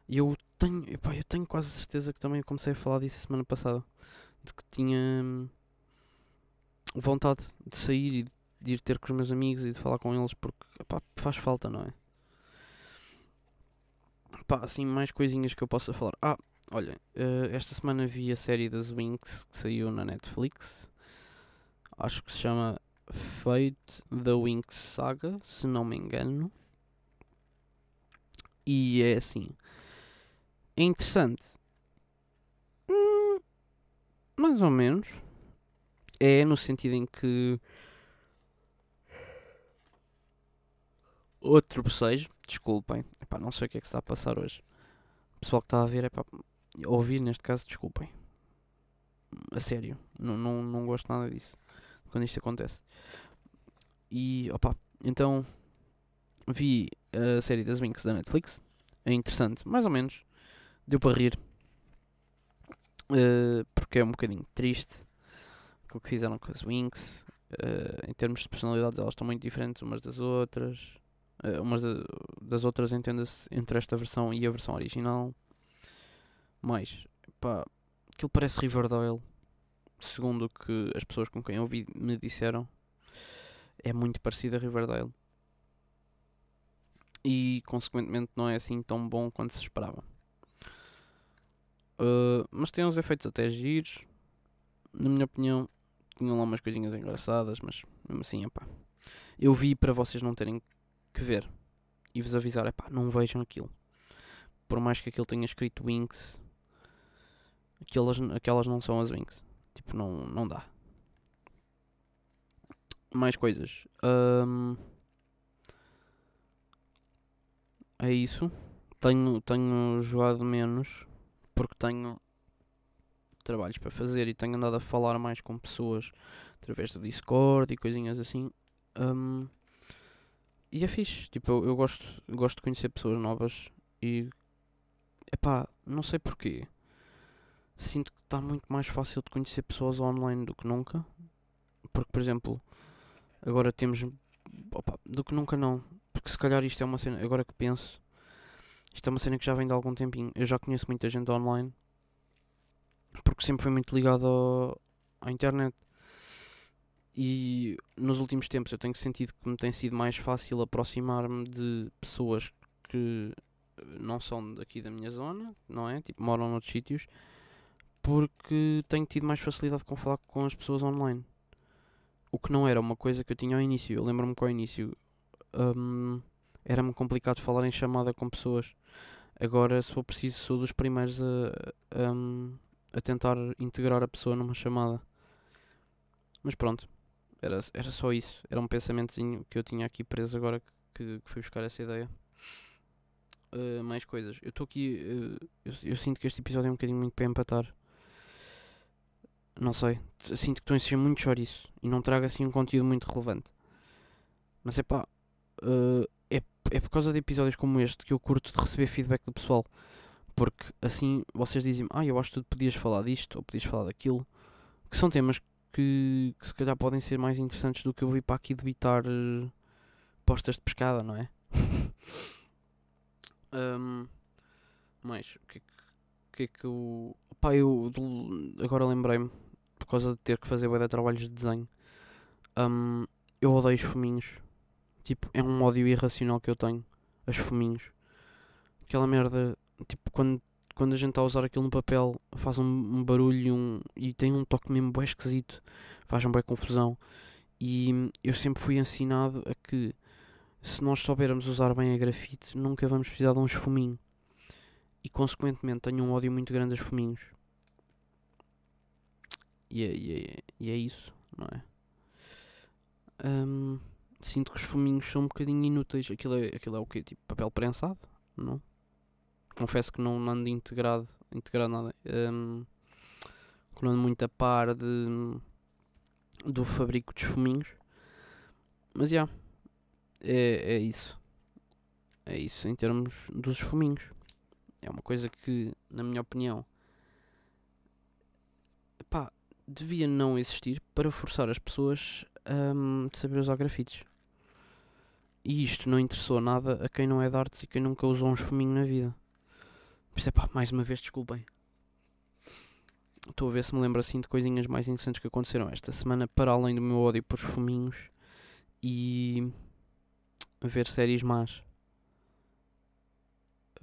E 0.09 0.19
eu 0.19 0.37
tenho, 0.59 0.85
epá, 0.93 1.15
eu 1.17 1.25
tenho 1.25 1.47
quase 1.47 1.71
certeza 1.71 2.13
que 2.13 2.21
também 2.21 2.43
comecei 2.43 2.73
a 2.73 2.77
falar 2.77 3.01
disso 3.01 3.27
semana 3.27 3.45
passada. 3.45 3.83
De 4.43 4.53
que 4.53 4.63
tinha 4.71 5.23
hum, 5.25 5.49
vontade 6.95 7.47
de 7.67 7.77
sair 7.77 8.21
e 8.21 8.25
de 8.61 8.73
ir 8.75 8.81
ter 8.81 8.99
com 8.99 9.07
os 9.07 9.17
meus 9.17 9.33
amigos 9.33 9.65
e 9.65 9.73
de 9.73 9.79
falar 9.79 9.99
com 9.99 10.15
eles 10.15 10.35
porque 10.35 10.67
epá, 10.81 11.01
faz 11.17 11.37
falta, 11.37 11.71
não 11.71 11.83
é? 11.83 11.93
Pá, 14.47 14.61
assim, 14.63 14.87
mais 14.87 15.11
coisinhas 15.11 15.55
que 15.55 15.63
eu 15.63 15.69
possa 15.69 15.93
falar. 15.93 16.13
Ah, 16.23 16.39
olha, 16.71 16.97
uh, 17.17 17.47
esta 17.53 17.75
semana 17.75 18.07
vi 18.07 18.31
a 18.31 18.37
série 18.37 18.69
das 18.69 18.91
Winx 18.91 19.45
que 19.45 19.57
saiu 19.57 19.91
na 19.91 20.05
Netflix. 20.05 20.89
Acho 21.99 22.23
que 22.23 22.31
se 22.33 22.39
chama 22.39 22.81
Fate 23.11 24.03
the 24.25 24.33
Winx 24.33 24.75
Saga, 24.75 25.41
se 25.43 25.67
não 25.67 25.85
me 25.85 25.97
engano. 25.97 26.53
E 28.65 29.03
é 29.03 29.17
assim. 29.17 29.49
É 30.77 30.83
interessante. 30.83 31.43
Hum, 32.89 33.41
mais 34.37 34.61
ou 34.61 34.71
menos. 34.71 35.09
É 36.21 36.45
no 36.45 36.57
sentido 36.57 36.95
em 36.95 37.05
que 37.05 37.61
outro 41.41 41.83
bocejo, 41.83 42.29
desculpem, 42.47 43.05
epá, 43.21 43.39
não 43.39 43.53
sei 43.53 43.67
o 43.67 43.69
que 43.69 43.79
é 43.79 43.81
que 43.81 43.87
está 43.87 43.99
a 43.99 44.03
passar 44.03 44.39
hoje. 44.39 44.63
O 45.37 45.41
pessoal 45.41 45.63
que 45.63 45.67
está 45.67 45.83
a 45.83 45.87
ver, 45.87 46.05
epá, 46.05 46.25
ouvir 46.87 47.21
neste 47.21 47.43
caso, 47.43 47.67
desculpem. 47.67 48.11
A 49.53 49.61
sério, 49.61 49.99
não, 50.19 50.37
não, 50.37 50.63
não 50.63 50.87
gosto 50.87 51.09
nada 51.09 51.31
disso 51.31 51.55
quando 52.11 52.25
isto 52.25 52.39
acontece. 52.39 52.81
E 54.11 54.49
opa, 54.53 54.75
então 55.05 55.45
vi 56.49 56.89
a 57.13 57.41
série 57.41 57.65
das 57.65 57.81
Winx 57.81 58.03
da 58.03 58.15
Netflix. 58.15 58.61
É 59.05 59.13
interessante, 59.13 59.67
mais 59.69 59.85
ou 59.85 59.91
menos. 59.91 60.23
Deu 60.87 60.99
para 60.99 61.17
rir. 61.17 61.39
Uh, 63.11 63.65
porque 63.75 63.99
é 63.99 64.05
um 64.05 64.11
bocadinho 64.11 64.45
triste 64.55 65.05
aquilo 65.85 66.01
que 66.01 66.09
fizeram 66.09 66.39
com 66.39 66.51
as 66.51 66.63
Winx. 66.63 67.25
Uh, 67.53 68.11
em 68.11 68.13
termos 68.15 68.41
de 68.41 68.49
personalidades, 68.49 68.99
elas 68.99 69.13
estão 69.13 69.27
muito 69.27 69.43
diferentes 69.43 69.83
umas 69.83 70.01
das 70.01 70.19
outras. 70.19 70.79
Uh, 71.47 71.63
umas 71.63 71.81
das 72.43 72.65
outras 72.65 72.93
entenda-se 72.93 73.49
entre 73.53 73.79
esta 73.79 73.97
versão 73.97 74.35
e 74.35 74.45
a 74.47 74.51
versão 74.51 74.75
original. 74.75 75.33
Mas, 76.61 77.07
pá, 77.41 77.65
aquilo 78.13 78.29
parece 78.31 78.59
Riverdale, 78.59 79.21
segundo 80.01 80.47
o 80.47 80.49
que 80.49 80.91
as 80.97 81.05
pessoas 81.05 81.29
com 81.29 81.43
quem 81.43 81.57
eu 81.57 81.63
ouvi 81.63 81.87
me 81.95 82.17
disseram. 82.17 82.69
É 83.85 83.93
muito 83.93 84.21
parecido 84.21 84.57
a 84.57 84.59
Riverdale. 84.59 85.13
e 87.25 87.61
consequentemente 87.67 88.31
não 88.37 88.49
é 88.49 88.55
assim 88.55 88.83
tão 88.83 89.09
bom 89.09 89.31
quanto 89.31 89.53
se 89.53 89.61
esperava. 89.61 90.03
Uh, 91.99 92.47
mas 92.51 92.71
tem 92.71 92.85
uns 92.85 92.97
efeitos 92.97 93.27
até 93.27 93.49
giros. 93.49 93.99
Na 94.93 95.09
minha 95.09 95.25
opinião, 95.25 95.69
tinham 96.17 96.37
lá 96.37 96.45
umas 96.45 96.61
coisinhas 96.61 96.95
engraçadas, 96.95 97.61
mas 97.61 97.83
mesmo 98.09 98.21
assim, 98.21 98.45
epá. 98.45 98.67
Eu 99.39 99.53
vi 99.55 99.75
para 99.75 99.93
vocês 99.93 100.23
não 100.23 100.35
terem 100.35 100.63
que 101.17 101.25
ver 101.25 101.49
e 102.15 102.21
vos 102.21 102.35
avisar, 102.35 102.67
epá, 102.67 102.89
não 102.91 103.11
vejam 103.11 103.41
aquilo. 103.41 103.71
Por 104.69 104.81
mais 104.81 105.01
que 105.01 105.09
aquilo 105.09 105.27
tenha 105.27 105.45
escrito 105.45 105.85
Wings, 105.85 106.41
aquelas, 107.81 108.21
aquelas 108.35 108.67
não 108.67 108.81
são 108.81 109.01
as 109.01 109.11
Wings. 109.11 109.43
Tipo, 109.75 109.97
não, 109.97 110.27
não 110.27 110.47
dá. 110.47 110.67
Mais 113.15 113.37
coisas. 113.37 113.87
Um, 114.03 114.77
é 117.99 118.13
isso. 118.13 118.51
Tenho, 119.01 119.41
tenho 119.41 120.03
jogado 120.03 120.45
menos 120.45 121.07
porque 121.55 121.75
tenho 121.79 122.21
trabalhos 123.45 123.79
para 123.79 123.91
fazer 123.91 124.29
e 124.29 124.35
tenho 124.35 124.57
andado 124.57 124.77
a 124.77 124.81
falar 124.81 125.19
mais 125.19 125.41
com 125.41 125.57
pessoas 125.57 126.11
através 126.61 126.93
do 126.93 127.01
Discord 127.01 127.73
e 127.73 127.77
coisinhas 127.77 128.19
assim. 128.19 128.51
Um, 128.99 129.49
e 130.77 130.85
é 130.85 130.89
fixe, 130.89 131.29
tipo, 131.31 131.51
eu, 131.51 131.67
eu, 131.69 131.77
gosto, 131.77 132.05
gosto 132.29 132.57
de 132.57 132.63
conhecer 132.63 132.89
pessoas 132.91 133.19
novas 133.19 133.71
e 134.03 134.29
epá, 135.33 135.69
não 135.87 136.03
sei 136.03 136.19
porquê. 136.19 136.67
Sinto 137.77 138.13
que 138.13 138.19
está 138.21 138.41
muito 138.41 138.65
mais 138.69 138.87
fácil 138.87 139.23
de 139.23 139.31
conhecer 139.31 139.63
pessoas 139.63 140.01
online 140.01 140.45
do 140.45 140.55
que 140.55 140.67
nunca. 140.67 141.05
Porque, 141.93 142.11
por 142.13 142.21
exemplo, 142.21 142.61
agora 143.41 143.73
temos. 143.73 144.05
Opa, 144.73 144.99
do 145.05 145.25
que 145.25 145.35
nunca 145.35 145.57
não. 145.57 145.83
Porque 146.13 146.31
se 146.31 146.39
calhar 146.39 146.63
isto 146.65 146.83
é 146.83 146.87
uma 146.87 146.99
cena. 146.99 147.23
Agora 147.23 147.45
que 147.45 147.55
penso, 147.55 148.01
isto 148.95 149.07
é 149.07 149.11
uma 149.11 149.19
cena 149.19 149.39
que 149.39 149.45
já 149.45 149.55
vem 149.55 149.67
de 149.67 149.73
algum 149.73 149.95
tempinho. 149.95 150.31
Eu 150.35 150.47
já 150.47 150.59
conheço 150.59 150.87
muita 150.89 151.09
gente 151.09 151.31
online 151.31 151.73
porque 153.25 153.45
sempre 153.45 153.63
fui 153.65 153.73
muito 153.73 153.95
ligado 153.95 154.27
ao, 154.27 154.81
à 155.21 155.31
internet. 155.31 155.75
E 157.17 157.79
nos 157.97 158.21
últimos 158.21 158.47
tempos 158.47 158.73
eu 158.73 158.79
tenho 158.79 158.95
sentido 158.95 159.33
que 159.33 159.49
me 159.49 159.57
tem 159.57 159.73
sido 159.73 159.97
mais 159.97 160.17
fácil 160.17 160.61
aproximar-me 160.61 161.49
de 161.49 161.91
pessoas 161.99 162.53
que 162.89 163.33
não 164.01 164.21
são 164.21 164.55
daqui 164.55 164.83
da 164.83 164.91
minha 164.91 165.11
zona, 165.11 165.55
não 165.69 165.89
é? 165.89 166.03
Tipo, 166.03 166.23
moram 166.23 166.51
noutros 166.51 166.71
sítios, 166.71 167.07
porque 168.03 168.85
tenho 168.89 169.07
tido 169.07 169.27
mais 169.27 169.41
facilidade 169.41 169.85
com 169.85 169.97
falar 169.97 170.19
com 170.27 170.45
as 170.45 170.55
pessoas 170.55 170.83
online. 170.83 171.25
O 172.31 172.39
que 172.39 172.53
não 172.53 172.69
era 172.69 172.79
uma 172.79 172.97
coisa 172.97 173.25
que 173.25 173.33
eu 173.33 173.37
tinha 173.37 173.57
ao 173.57 173.63
início. 173.63 173.95
Eu 173.95 174.05
lembro-me 174.05 174.35
que 174.35 174.45
ao 174.45 174.51
início 174.51 174.95
um, 175.55 176.21
era-me 176.65 176.93
complicado 176.93 177.41
falar 177.41 177.67
em 177.67 177.73
chamada 177.73 178.13
com 178.13 178.29
pessoas. 178.29 178.75
Agora, 179.41 179.83
se 179.83 179.93
for 179.93 180.05
preciso, 180.05 180.39
sou 180.39 180.59
dos 180.59 180.73
primeiros 180.73 181.21
a, 181.21 182.13
hum, 182.13 182.55
a 182.93 183.01
tentar 183.01 183.37
integrar 183.59 184.03
a 184.03 184.09
pessoa 184.09 184.37
numa 184.37 184.55
chamada. 184.55 185.01
Mas 186.43 186.55
pronto, 186.55 186.89
era, 187.47 187.61
era 187.73 187.91
só 187.91 188.13
isso. 188.13 188.43
Era 188.51 188.61
um 188.61 188.67
pensamentozinho 188.67 189.45
que 189.49 189.59
eu 189.59 189.63
tinha 189.63 189.87
aqui 189.87 190.05
preso 190.05 190.37
agora 190.37 190.61
que, 190.95 191.21
que 191.21 191.31
fui 191.31 191.43
buscar 191.43 191.63
essa 191.63 191.83
ideia. 191.83 192.09
Uh, 193.53 193.83
mais 193.83 194.05
coisas. 194.05 194.39
Eu 194.43 194.51
estou 194.51 194.65
aqui. 194.65 195.03
Uh, 195.05 195.49
eu, 195.65 195.73
eu, 195.85 195.97
sinto 195.97 196.21
que 196.21 196.27
este 196.27 196.41
episódio 196.41 196.69
é 196.69 196.71
um 196.71 196.75
bocadinho 196.75 196.99
muito 196.99 197.15
para 197.15 197.25
empatar. 197.25 197.75
Não 199.59 199.73
sei. 199.73 199.99
Sinto 200.37 200.57
que 200.57 200.63
estou 200.63 200.75
a 200.75 200.77
encher 200.77 200.97
muito 200.97 201.23
chouriço 201.23 201.69
e 201.83 201.89
não 201.89 202.03
trago 202.03 202.27
assim 202.27 202.45
um 202.45 202.51
conteúdo 202.51 202.85
muito 202.85 203.05
relevante. 203.05 203.51
Mas 204.63 204.79
é 204.79 204.83
pá. 204.83 205.07
Uh, 205.63 206.07
é, 206.31 206.43
é 206.71 206.81
por 206.81 206.91
causa 206.91 207.13
de 207.13 207.19
episódios 207.19 207.57
como 207.57 207.81
este 207.81 208.05
que 208.05 208.13
eu 208.13 208.19
curto 208.19 208.53
de 208.53 208.59
receber 208.59 208.87
feedback 208.87 209.23
do 209.25 209.33
pessoal. 209.33 209.65
Porque 210.35 210.67
assim 210.83 211.25
vocês 211.33 211.65
dizem 211.65 211.87
ah, 211.91 212.05
eu 212.05 212.19
acho 212.19 212.31
que 212.31 212.41
tu 212.41 212.45
podias 212.45 212.75
falar 212.75 213.03
disto 213.03 213.37
ou 213.37 213.43
podias 213.43 213.65
falar 213.65 213.85
daquilo. 213.85 214.27
Que 214.91 214.97
são 214.97 215.09
temas 215.09 215.41
que, 215.77 216.35
que 216.41 216.47
se 216.47 216.55
calhar 216.55 216.75
podem 216.75 217.01
ser 217.01 217.19
mais 217.19 217.39
interessantes 217.39 217.83
do 217.83 217.93
que 217.93 218.03
eu 218.03 218.11
vir 218.11 218.23
para 218.23 218.37
aqui 218.37 218.55
debitar 218.55 219.07
uh, 219.07 219.53
postas 220.25 220.55
de 220.55 220.63
pescada, 220.63 221.03
não 221.03 221.15
é? 221.15 221.29
um, 223.53 224.07
mas 225.03 225.37
o 225.37 225.47
que 225.47 225.59
é 225.59 225.61
que, 225.61 225.67
que, 226.33 226.43
é 226.45 226.47
que 226.47 226.65
eu. 226.65 227.15
Pá, 227.39 227.55
eu 227.55 227.93
agora 228.59 228.87
lembrei-me, 228.87 229.31
por 229.79 229.87
causa 229.87 230.13
de 230.13 230.19
ter 230.21 230.39
que 230.39 230.49
fazer 230.49 230.67
bué 230.67 230.79
de 230.79 230.89
trabalhos 230.89 231.21
de 231.21 231.29
desenho, 231.29 231.69
um, 232.57 233.05
eu 233.39 233.53
odeio 233.53 233.75
os 233.75 233.83
fuminhos. 233.83 234.31
Tipo, 235.05 235.29
é 235.35 235.43
um 235.43 235.63
ódio 235.63 235.87
irracional 235.87 236.41
que 236.41 236.51
eu 236.51 236.57
tenho. 236.57 236.83
As 237.27 237.37
fuminhos. 237.37 237.93
Aquela 238.83 239.07
merda 239.07 239.59
tipo, 239.87 240.11
quando, 240.11 240.41
quando 240.77 240.93
a 240.93 240.97
gente 240.97 241.09
está 241.09 241.23
a 241.23 241.25
usar 241.25 241.43
aquilo 241.43 241.65
no 241.65 241.71
papel, 241.71 242.21
faz 242.37 242.59
um, 242.59 242.63
um 242.63 243.03
barulho 243.03 243.55
um, 243.55 243.81
e 243.97 244.13
tem 244.13 244.31
um 244.31 244.45
toque 244.45 244.71
mesmo 244.71 244.93
bem 244.93 245.05
esquisito, 245.05 245.63
faz 246.05 246.23
um 246.27 246.31
bem 246.31 246.43
confusão. 246.43 246.99
E 247.59 248.11
eu 248.23 248.35
sempre 248.35 248.63
fui 248.63 248.77
ensinado 248.77 249.43
a 249.47 249.55
que 249.55 249.95
se 250.61 250.85
nós 250.85 251.01
soubermos 251.01 251.49
usar 251.49 251.75
bem 251.75 251.95
a 251.95 251.97
grafite, 251.97 252.59
nunca 252.59 252.87
vamos 252.87 253.09
precisar 253.09 253.33
de 253.33 253.39
um 253.39 253.47
esfuminho. 253.47 253.99
E 255.03 255.09
consequentemente 255.09 255.81
tenho 255.81 256.05
um 256.05 256.13
ódio 256.13 256.31
muito 256.31 256.53
grande 256.53 256.75
a 256.75 256.77
esfuminhos. 256.77 257.23
E 259.71 259.83
é, 259.83 259.97
e 259.97 260.13
é, 260.13 260.37
e 260.61 260.71
é 260.71 260.77
isso, 260.77 261.11
não 261.39 261.47
é? 261.47 261.63
Um, 263.25 263.81
sinto 264.21 264.51
que 264.51 264.59
os 264.59 264.65
fuminhos 264.65 265.07
são 265.07 265.23
um 265.23 265.29
bocadinho 265.29 265.65
inúteis. 265.65 266.11
Aquilo 266.11 266.35
é, 266.35 266.49
aquilo 266.49 266.77
é 266.77 266.79
o 266.79 266.85
quê? 266.85 267.03
Tipo 267.03 267.23
papel 267.27 267.51
prensado? 267.51 267.99
Não? 268.37 268.61
Confesso 269.57 269.93
que 269.93 270.01
não 270.01 270.17
ando 270.29 270.49
integrado, 270.49 271.09
integrado 271.35 271.73
nada. 271.73 271.95
Um, 272.05 272.65
não 273.83 273.91
ando 273.93 274.01
muito 274.01 274.23
a 274.23 274.29
par 274.29 274.75
de, 274.75 275.07
do 276.45 276.65
fabrico 276.65 277.13
dos 277.13 277.25
fuminhos. 277.25 277.69
Mas 278.95 279.11
já, 279.11 279.17
yeah, 279.17 279.33
é, 280.23 280.75
é 280.75 280.79
isso. 280.79 281.19
É 282.25 282.39
isso 282.39 282.69
em 282.69 282.75
termos 282.75 283.31
dos 283.33 283.59
fuminhos. 283.59 284.11
É 284.81 284.91
uma 284.91 285.03
coisa 285.03 285.29
que, 285.29 285.73
na 285.91 286.03
minha 286.03 286.21
opinião, 286.21 286.65
pá, 289.09 289.33
devia 289.67 290.07
não 290.07 290.39
existir 290.39 290.81
para 290.95 291.11
forçar 291.11 291.49
as 291.49 291.59
pessoas 291.59 292.25
um, 292.49 293.09
a 293.13 293.17
saber 293.17 293.39
usar 293.39 293.57
grafites. 293.57 294.05
E 295.45 295.63
isto 295.63 295.89
não 295.89 296.01
interessou 296.01 296.41
nada 296.41 296.85
a 296.85 296.89
quem 296.89 297.07
não 297.07 297.23
é 297.23 297.31
de 297.31 297.37
artes 297.37 297.63
e 297.63 297.67
quem 297.67 297.81
nunca 297.81 298.07
usou 298.07 298.29
um 298.29 298.37
fuminho 298.37 298.75
na 298.75 298.85
vida. 298.85 299.15
Isso 300.17 300.31
é 300.31 300.33
pá, 300.33 300.49
mais 300.55 300.73
uma 300.73 300.83
vez, 300.83 301.01
desculpem. 301.01 301.45
Estou 303.29 303.51
a 303.51 303.53
ver 303.53 303.63
se 303.63 303.75
me 303.75 303.81
lembro 303.83 304.01
assim 304.01 304.21
de 304.21 304.29
coisinhas 304.29 304.67
mais 304.67 304.89
interessantes 304.89 305.21
que 305.21 305.27
aconteceram 305.27 305.69
esta 305.69 305.93
semana, 305.93 306.27
para 306.27 306.53
além 306.53 306.75
do 306.75 306.81
meu 306.81 306.99
ódio 306.99 307.23
por 307.23 307.39
fuminhos 307.39 308.09
e 308.83 309.53
ver 310.63 310.87
séries 310.87 311.23
más. 311.23 311.63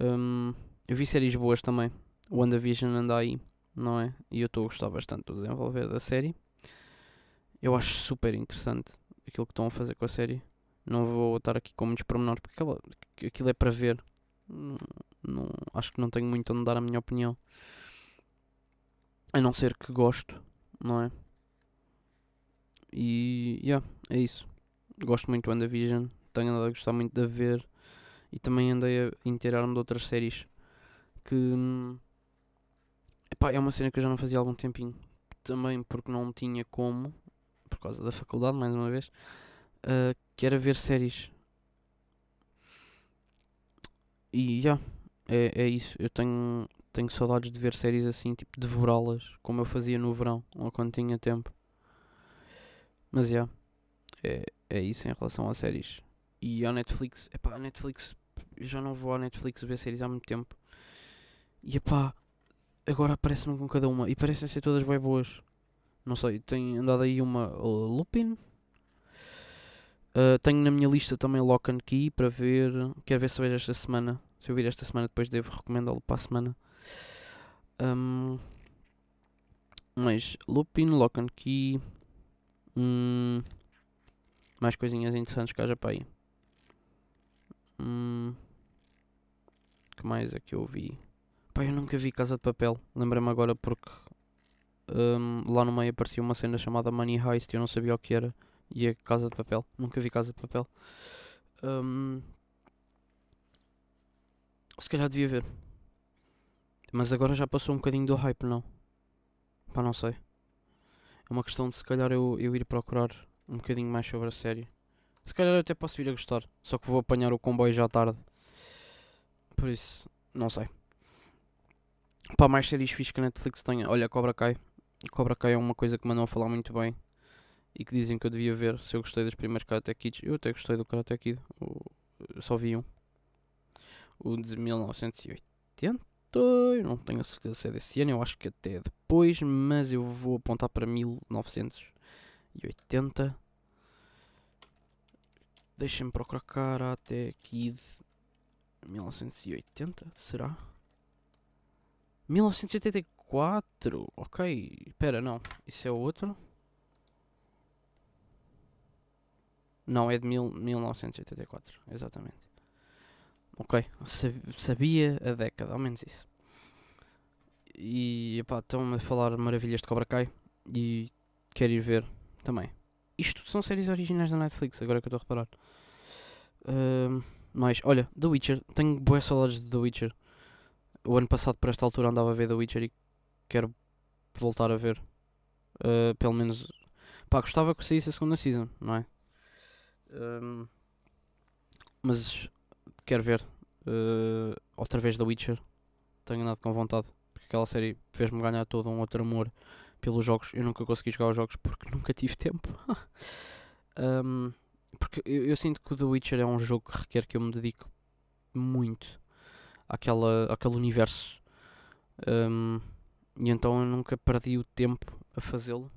Um, 0.00 0.52
eu 0.88 0.96
vi 0.96 1.06
séries 1.06 1.36
boas 1.36 1.62
também. 1.62 1.92
O 2.28 2.38
WandaVision 2.38 2.90
anda 2.94 3.16
aí, 3.16 3.38
não 3.76 4.00
é? 4.00 4.12
E 4.30 4.40
eu 4.40 4.46
estou 4.46 4.64
a 4.64 4.68
gostar 4.68 4.90
bastante 4.90 5.24
do 5.26 5.34
desenvolver 5.34 5.88
da 5.88 6.00
série. 6.00 6.34
Eu 7.62 7.76
acho 7.76 7.94
super 7.94 8.34
interessante 8.34 8.92
aquilo 9.26 9.46
que 9.46 9.52
estão 9.52 9.66
a 9.66 9.70
fazer 9.70 9.94
com 9.94 10.04
a 10.04 10.08
série. 10.08 10.42
Não 10.84 11.04
vou 11.04 11.36
estar 11.36 11.56
aqui 11.56 11.72
com 11.74 11.86
muitos 11.86 12.02
pormenores 12.02 12.40
porque 12.40 13.26
aquilo 13.26 13.48
é 13.48 13.52
para 13.52 13.70
ver. 13.70 14.02
Não, 15.26 15.48
acho 15.72 15.92
que 15.92 16.00
não 16.00 16.10
tenho 16.10 16.26
muito 16.26 16.52
a 16.52 16.64
dar 16.64 16.76
a 16.76 16.80
minha 16.80 16.98
opinião. 16.98 17.36
A 19.32 19.40
não 19.40 19.52
ser 19.52 19.76
que 19.76 19.92
gosto, 19.92 20.40
não 20.82 21.02
é? 21.02 21.10
E, 22.92 23.60
yeah, 23.64 23.84
é 24.08 24.18
isso. 24.18 24.46
Gosto 24.98 25.28
muito 25.28 25.44
do 25.44 25.50
WandaVision. 25.50 26.06
Tenho 26.32 26.50
andado 26.50 26.66
a 26.66 26.68
gostar 26.68 26.92
muito 26.92 27.12
de 27.12 27.22
a 27.22 27.26
ver. 27.26 27.66
E 28.30 28.38
também 28.38 28.70
andei 28.70 29.08
a 29.08 29.12
inteirar-me 29.24 29.72
de 29.72 29.78
outras 29.78 30.06
séries 30.06 30.46
que. 31.24 31.52
Epá, 33.30 33.52
é 33.52 33.58
uma 33.58 33.72
cena 33.72 33.90
que 33.90 33.98
eu 33.98 34.02
já 34.02 34.08
não 34.08 34.16
fazia 34.16 34.38
há 34.38 34.40
algum 34.40 34.54
tempinho. 34.54 34.94
Também 35.42 35.82
porque 35.82 36.10
não 36.10 36.32
tinha 36.32 36.64
como, 36.64 37.12
por 37.68 37.78
causa 37.78 38.02
da 38.02 38.12
faculdade, 38.12 38.56
mais 38.56 38.74
uma 38.74 38.90
vez, 38.90 39.08
uh, 39.86 40.16
que 40.36 40.46
era 40.46 40.58
ver 40.58 40.76
séries. 40.76 41.30
E 44.32 44.60
já, 44.60 44.70
yeah, 44.70 44.82
é, 45.28 45.52
é 45.54 45.68
isso. 45.68 45.96
Eu 45.98 46.10
tenho, 46.10 46.68
tenho 46.92 47.10
saudades 47.10 47.50
de 47.50 47.58
ver 47.58 47.74
séries 47.74 48.04
assim, 48.06 48.34
tipo, 48.34 48.58
devorá-las, 48.58 49.22
como 49.42 49.60
eu 49.60 49.64
fazia 49.64 49.98
no 49.98 50.12
verão, 50.12 50.42
ou 50.56 50.70
quando 50.70 50.92
tinha 50.92 51.18
tempo. 51.18 51.52
Mas 53.10 53.30
yeah, 53.30 53.50
é, 54.22 54.44
é 54.68 54.80
isso 54.80 55.08
em 55.08 55.12
relação 55.12 55.48
a 55.48 55.54
séries. 55.54 56.00
E 56.40 56.66
a 56.66 56.72
Netflix, 56.72 57.30
epá, 57.32 57.54
a 57.54 57.58
Netflix, 57.58 58.14
eu 58.56 58.66
já 58.66 58.80
não 58.80 58.94
vou 58.94 59.14
à 59.14 59.18
Netflix 59.18 59.62
ver 59.62 59.78
séries 59.78 60.02
há 60.02 60.08
muito 60.08 60.26
tempo. 60.26 60.54
E 61.62 61.76
epá, 61.76 62.14
agora 62.86 63.14
aparece-me 63.14 63.56
com 63.56 63.68
cada 63.68 63.88
uma, 63.88 64.10
e 64.10 64.14
parecem 64.14 64.48
ser 64.48 64.60
todas 64.60 64.82
bem 64.82 64.98
boas. 64.98 65.40
Não 66.04 66.14
sei, 66.14 66.38
tem 66.38 66.76
andado 66.76 67.02
aí 67.02 67.22
uma 67.22 67.48
uh, 67.56 67.86
Lupin. 67.86 68.36
Uh, 70.16 70.38
tenho 70.42 70.58
na 70.58 70.70
minha 70.70 70.88
lista 70.88 71.16
também 71.16 71.40
Lock 71.40 71.70
and 71.70 71.78
Key 71.78 72.10
para 72.10 72.28
ver. 72.28 72.72
Quero 73.06 73.20
ver 73.20 73.30
se 73.30 73.40
vejo 73.40 73.54
esta 73.54 73.72
semana. 73.72 74.20
Se 74.44 74.50
eu 74.50 74.54
vir 74.54 74.66
esta 74.66 74.84
semana, 74.84 75.08
depois 75.08 75.30
devo 75.30 75.50
recomendá-lo 75.50 76.02
para 76.02 76.16
a 76.16 76.18
semana. 76.18 76.54
Um, 77.80 78.38
mas 79.96 80.36
Lupin, 80.46 80.90
Lock 80.90 81.18
and 81.18 81.28
Key. 81.34 81.80
Hum, 82.76 83.42
mais 84.60 84.76
coisinhas 84.76 85.14
interessantes 85.14 85.54
que 85.54 85.62
haja 85.62 85.74
para 85.74 85.92
aí. 85.92 86.06
Hum, 87.80 88.34
que 89.96 90.06
mais 90.06 90.34
é 90.34 90.40
que 90.40 90.54
eu 90.54 90.66
vi? 90.66 90.98
Pá, 91.54 91.64
eu 91.64 91.72
nunca 91.72 91.96
vi 91.96 92.12
Casa 92.12 92.36
de 92.36 92.42
Papel. 92.42 92.78
Lembrei-me 92.94 93.30
agora 93.30 93.54
porque 93.54 93.90
um, 94.92 95.42
lá 95.50 95.64
no 95.64 95.72
meio 95.72 95.90
aparecia 95.90 96.22
uma 96.22 96.34
cena 96.34 96.58
chamada 96.58 96.92
Money 96.92 97.16
Heist 97.16 97.50
e 97.50 97.56
eu 97.56 97.60
não 97.60 97.66
sabia 97.66 97.94
o 97.94 97.98
que 97.98 98.12
era. 98.12 98.34
E 98.70 98.88
é 98.88 98.94
Casa 98.94 99.30
de 99.30 99.36
Papel. 99.36 99.64
Nunca 99.78 100.02
vi 100.02 100.10
Casa 100.10 100.34
de 100.34 100.38
Papel. 100.38 100.68
Um, 101.62 102.20
se 104.78 104.88
calhar 104.88 105.08
devia 105.08 105.28
ver. 105.28 105.44
Mas 106.92 107.12
agora 107.12 107.34
já 107.34 107.46
passou 107.46 107.74
um 107.74 107.78
bocadinho 107.78 108.06
do 108.06 108.14
hype, 108.14 108.44
não? 108.44 108.62
Pá, 109.72 109.82
não 109.82 109.92
sei. 109.92 110.10
É 110.10 111.32
uma 111.32 111.42
questão 111.42 111.68
de 111.68 111.74
se 111.74 111.84
calhar 111.84 112.12
eu, 112.12 112.36
eu 112.38 112.54
ir 112.54 112.64
procurar 112.64 113.10
um 113.48 113.56
bocadinho 113.56 113.88
mais 113.88 114.06
sobre 114.06 114.28
a 114.28 114.30
série. 114.30 114.68
Se 115.24 115.34
calhar 115.34 115.54
eu 115.54 115.60
até 115.60 115.74
posso 115.74 115.96
vir 115.96 116.08
a 116.08 116.12
gostar. 116.12 116.44
Só 116.62 116.78
que 116.78 116.86
vou 116.86 116.98
apanhar 116.98 117.32
o 117.32 117.38
comboio 117.38 117.72
já 117.72 117.88
tarde. 117.88 118.18
Por 119.56 119.68
isso, 119.68 120.08
não 120.32 120.50
sei. 120.50 120.68
Pá, 122.36 122.48
mais 122.48 122.68
séries 122.68 122.90
fixe 122.90 123.12
que 123.12 123.20
a 123.20 123.24
Netflix 123.24 123.62
tenha. 123.62 123.88
Olha, 123.88 124.08
Cobra 124.08 124.34
Kai. 124.34 124.56
Cobra 125.10 125.34
Kai 125.34 125.54
é 125.54 125.56
uma 125.56 125.74
coisa 125.74 125.98
que 125.98 126.06
me 126.06 126.12
andam 126.12 126.24
a 126.24 126.26
falar 126.26 126.48
muito 126.48 126.72
bem. 126.72 126.94
E 127.74 127.84
que 127.84 127.94
dizem 127.94 128.18
que 128.18 128.26
eu 128.26 128.30
devia 128.30 128.54
ver 128.54 128.78
se 128.80 128.96
eu 128.96 129.00
gostei 129.00 129.24
dos 129.24 129.34
primeiros 129.34 129.64
Karate 129.64 129.94
Kids. 129.94 130.20
Eu 130.22 130.34
até 130.34 130.52
gostei 130.52 130.76
do 130.76 130.84
Karate 130.84 131.18
Kid. 131.18 131.40
Eu 132.34 132.42
só 132.42 132.56
vi 132.56 132.76
um. 132.76 132.84
O 134.18 134.36
de 134.36 134.56
1980. 134.56 136.04
Eu 136.32 136.82
não 136.82 136.96
tenho 136.96 137.20
a 137.20 137.24
certeza 137.24 137.54
se 137.54 137.68
é 137.68 137.70
desse 137.70 138.00
ano. 138.00 138.12
Eu 138.12 138.22
acho 138.22 138.38
que 138.38 138.48
até 138.48 138.80
depois. 138.80 139.40
Mas 139.42 139.92
eu 139.92 140.02
vou 140.02 140.36
apontar 140.36 140.68
para 140.68 140.86
1980. 140.86 143.36
Deixem-me 145.76 146.12
procurar 146.12 146.40
Karate 146.40 147.34
Kid 147.42 147.80
1980, 148.86 150.06
será? 150.16 150.56
1984, 152.28 154.12
ok. 154.16 154.84
Espera, 154.86 155.20
não. 155.20 155.40
Isso 155.66 155.88
é 155.88 155.90
outro? 155.90 156.36
Não, 159.86 160.10
é 160.10 160.16
de 160.16 160.26
mil, 160.26 160.50
1984, 160.50 161.80
exatamente. 161.90 162.36
Ok, 163.56 163.84
sabia 164.56 165.18
a 165.24 165.32
década, 165.34 165.72
ao 165.72 165.78
menos 165.78 166.02
isso. 166.02 166.26
E 167.76 168.42
pá, 168.46 168.58
estão-me 168.58 168.96
a 168.96 168.98
falar 168.98 169.36
maravilhas 169.36 169.80
de 169.80 169.86
Cobra 169.86 170.04
Kai 170.04 170.28
e 170.74 171.08
quero 171.54 171.72
ir 171.72 171.80
ver 171.80 172.04
também. 172.42 172.70
Isto 173.16 173.48
são 173.48 173.62
séries 173.62 173.88
originais 173.88 174.30
da 174.30 174.36
Netflix, 174.36 174.82
agora 174.82 175.00
que 175.00 175.08
eu 175.08 175.16
estou 175.16 175.36
a 175.36 175.42
reparar. 175.42 175.48
Mas, 177.52 177.80
olha, 177.84 178.08
The 178.18 178.26
Witcher, 178.26 178.64
tenho 178.74 178.98
boas 178.98 179.24
saudades 179.24 179.60
de 179.60 179.68
The 179.68 179.76
Witcher. 179.76 180.14
O 181.04 181.16
ano 181.16 181.28
passado, 181.28 181.56
por 181.56 181.70
esta 181.70 181.84
altura, 181.84 182.08
andava 182.08 182.32
a 182.32 182.34
ver 182.34 182.48
The 182.48 182.54
Witcher 182.54 182.82
e 182.82 182.92
quero 183.48 183.72
voltar 184.34 184.72
a 184.72 184.76
ver. 184.76 185.00
Uh, 185.76 186.14
pelo 186.18 186.32
menos, 186.32 186.66
pá, 187.30 187.40
gostava 187.40 187.74
que 187.74 187.84
saísse 187.84 188.08
a 188.08 188.12
segunda 188.12 188.36
season, 188.36 188.68
não 188.80 188.96
é? 188.96 189.06
Um, 190.10 190.66
mas 192.02 192.48
quero 193.04 193.22
ver 193.22 193.44
uh, 193.86 194.60
outra 194.76 195.00
vez 195.00 195.16
The 195.16 195.24
Witcher. 195.24 195.60
Tenho 196.24 196.42
andado 196.42 196.58
com 196.58 196.72
vontade. 196.72 197.06
Porque 197.32 197.46
aquela 197.46 197.66
série 197.66 197.96
fez-me 198.12 198.40
ganhar 198.40 198.64
todo 198.64 198.88
um 198.88 199.00
outro 199.00 199.22
amor 199.22 199.50
pelos 200.00 200.24
jogos. 200.24 200.52
Eu 200.54 200.64
nunca 200.64 200.84
consegui 200.84 201.10
jogar 201.10 201.30
os 201.30 201.36
jogos 201.36 201.56
porque 201.56 201.88
nunca 201.94 202.12
tive 202.12 202.36
tempo. 202.36 202.68
um, 203.98 204.52
porque 204.98 205.22
eu, 205.24 205.46
eu, 205.46 205.56
sinto 205.56 205.80
que 205.80 205.92
o 205.92 205.96
The 205.96 206.04
Witcher 206.04 206.40
é 206.40 206.46
um 206.46 206.58
jogo 206.58 206.90
que 206.90 206.98
requer 206.98 207.26
que 207.26 207.36
eu 207.36 207.40
me 207.40 207.50
dedique 207.50 207.84
muito 208.52 209.20
àquela, 209.88 210.52
àquele 210.52 210.76
universo. 210.76 211.40
Um, 212.26 212.80
e 213.36 213.50
então 213.50 213.80
eu 213.80 213.86
nunca 213.86 214.16
perdi 214.16 214.56
o 214.56 214.64
tempo 214.64 215.12
a 215.36 215.40
fazê-lo. 215.40 215.90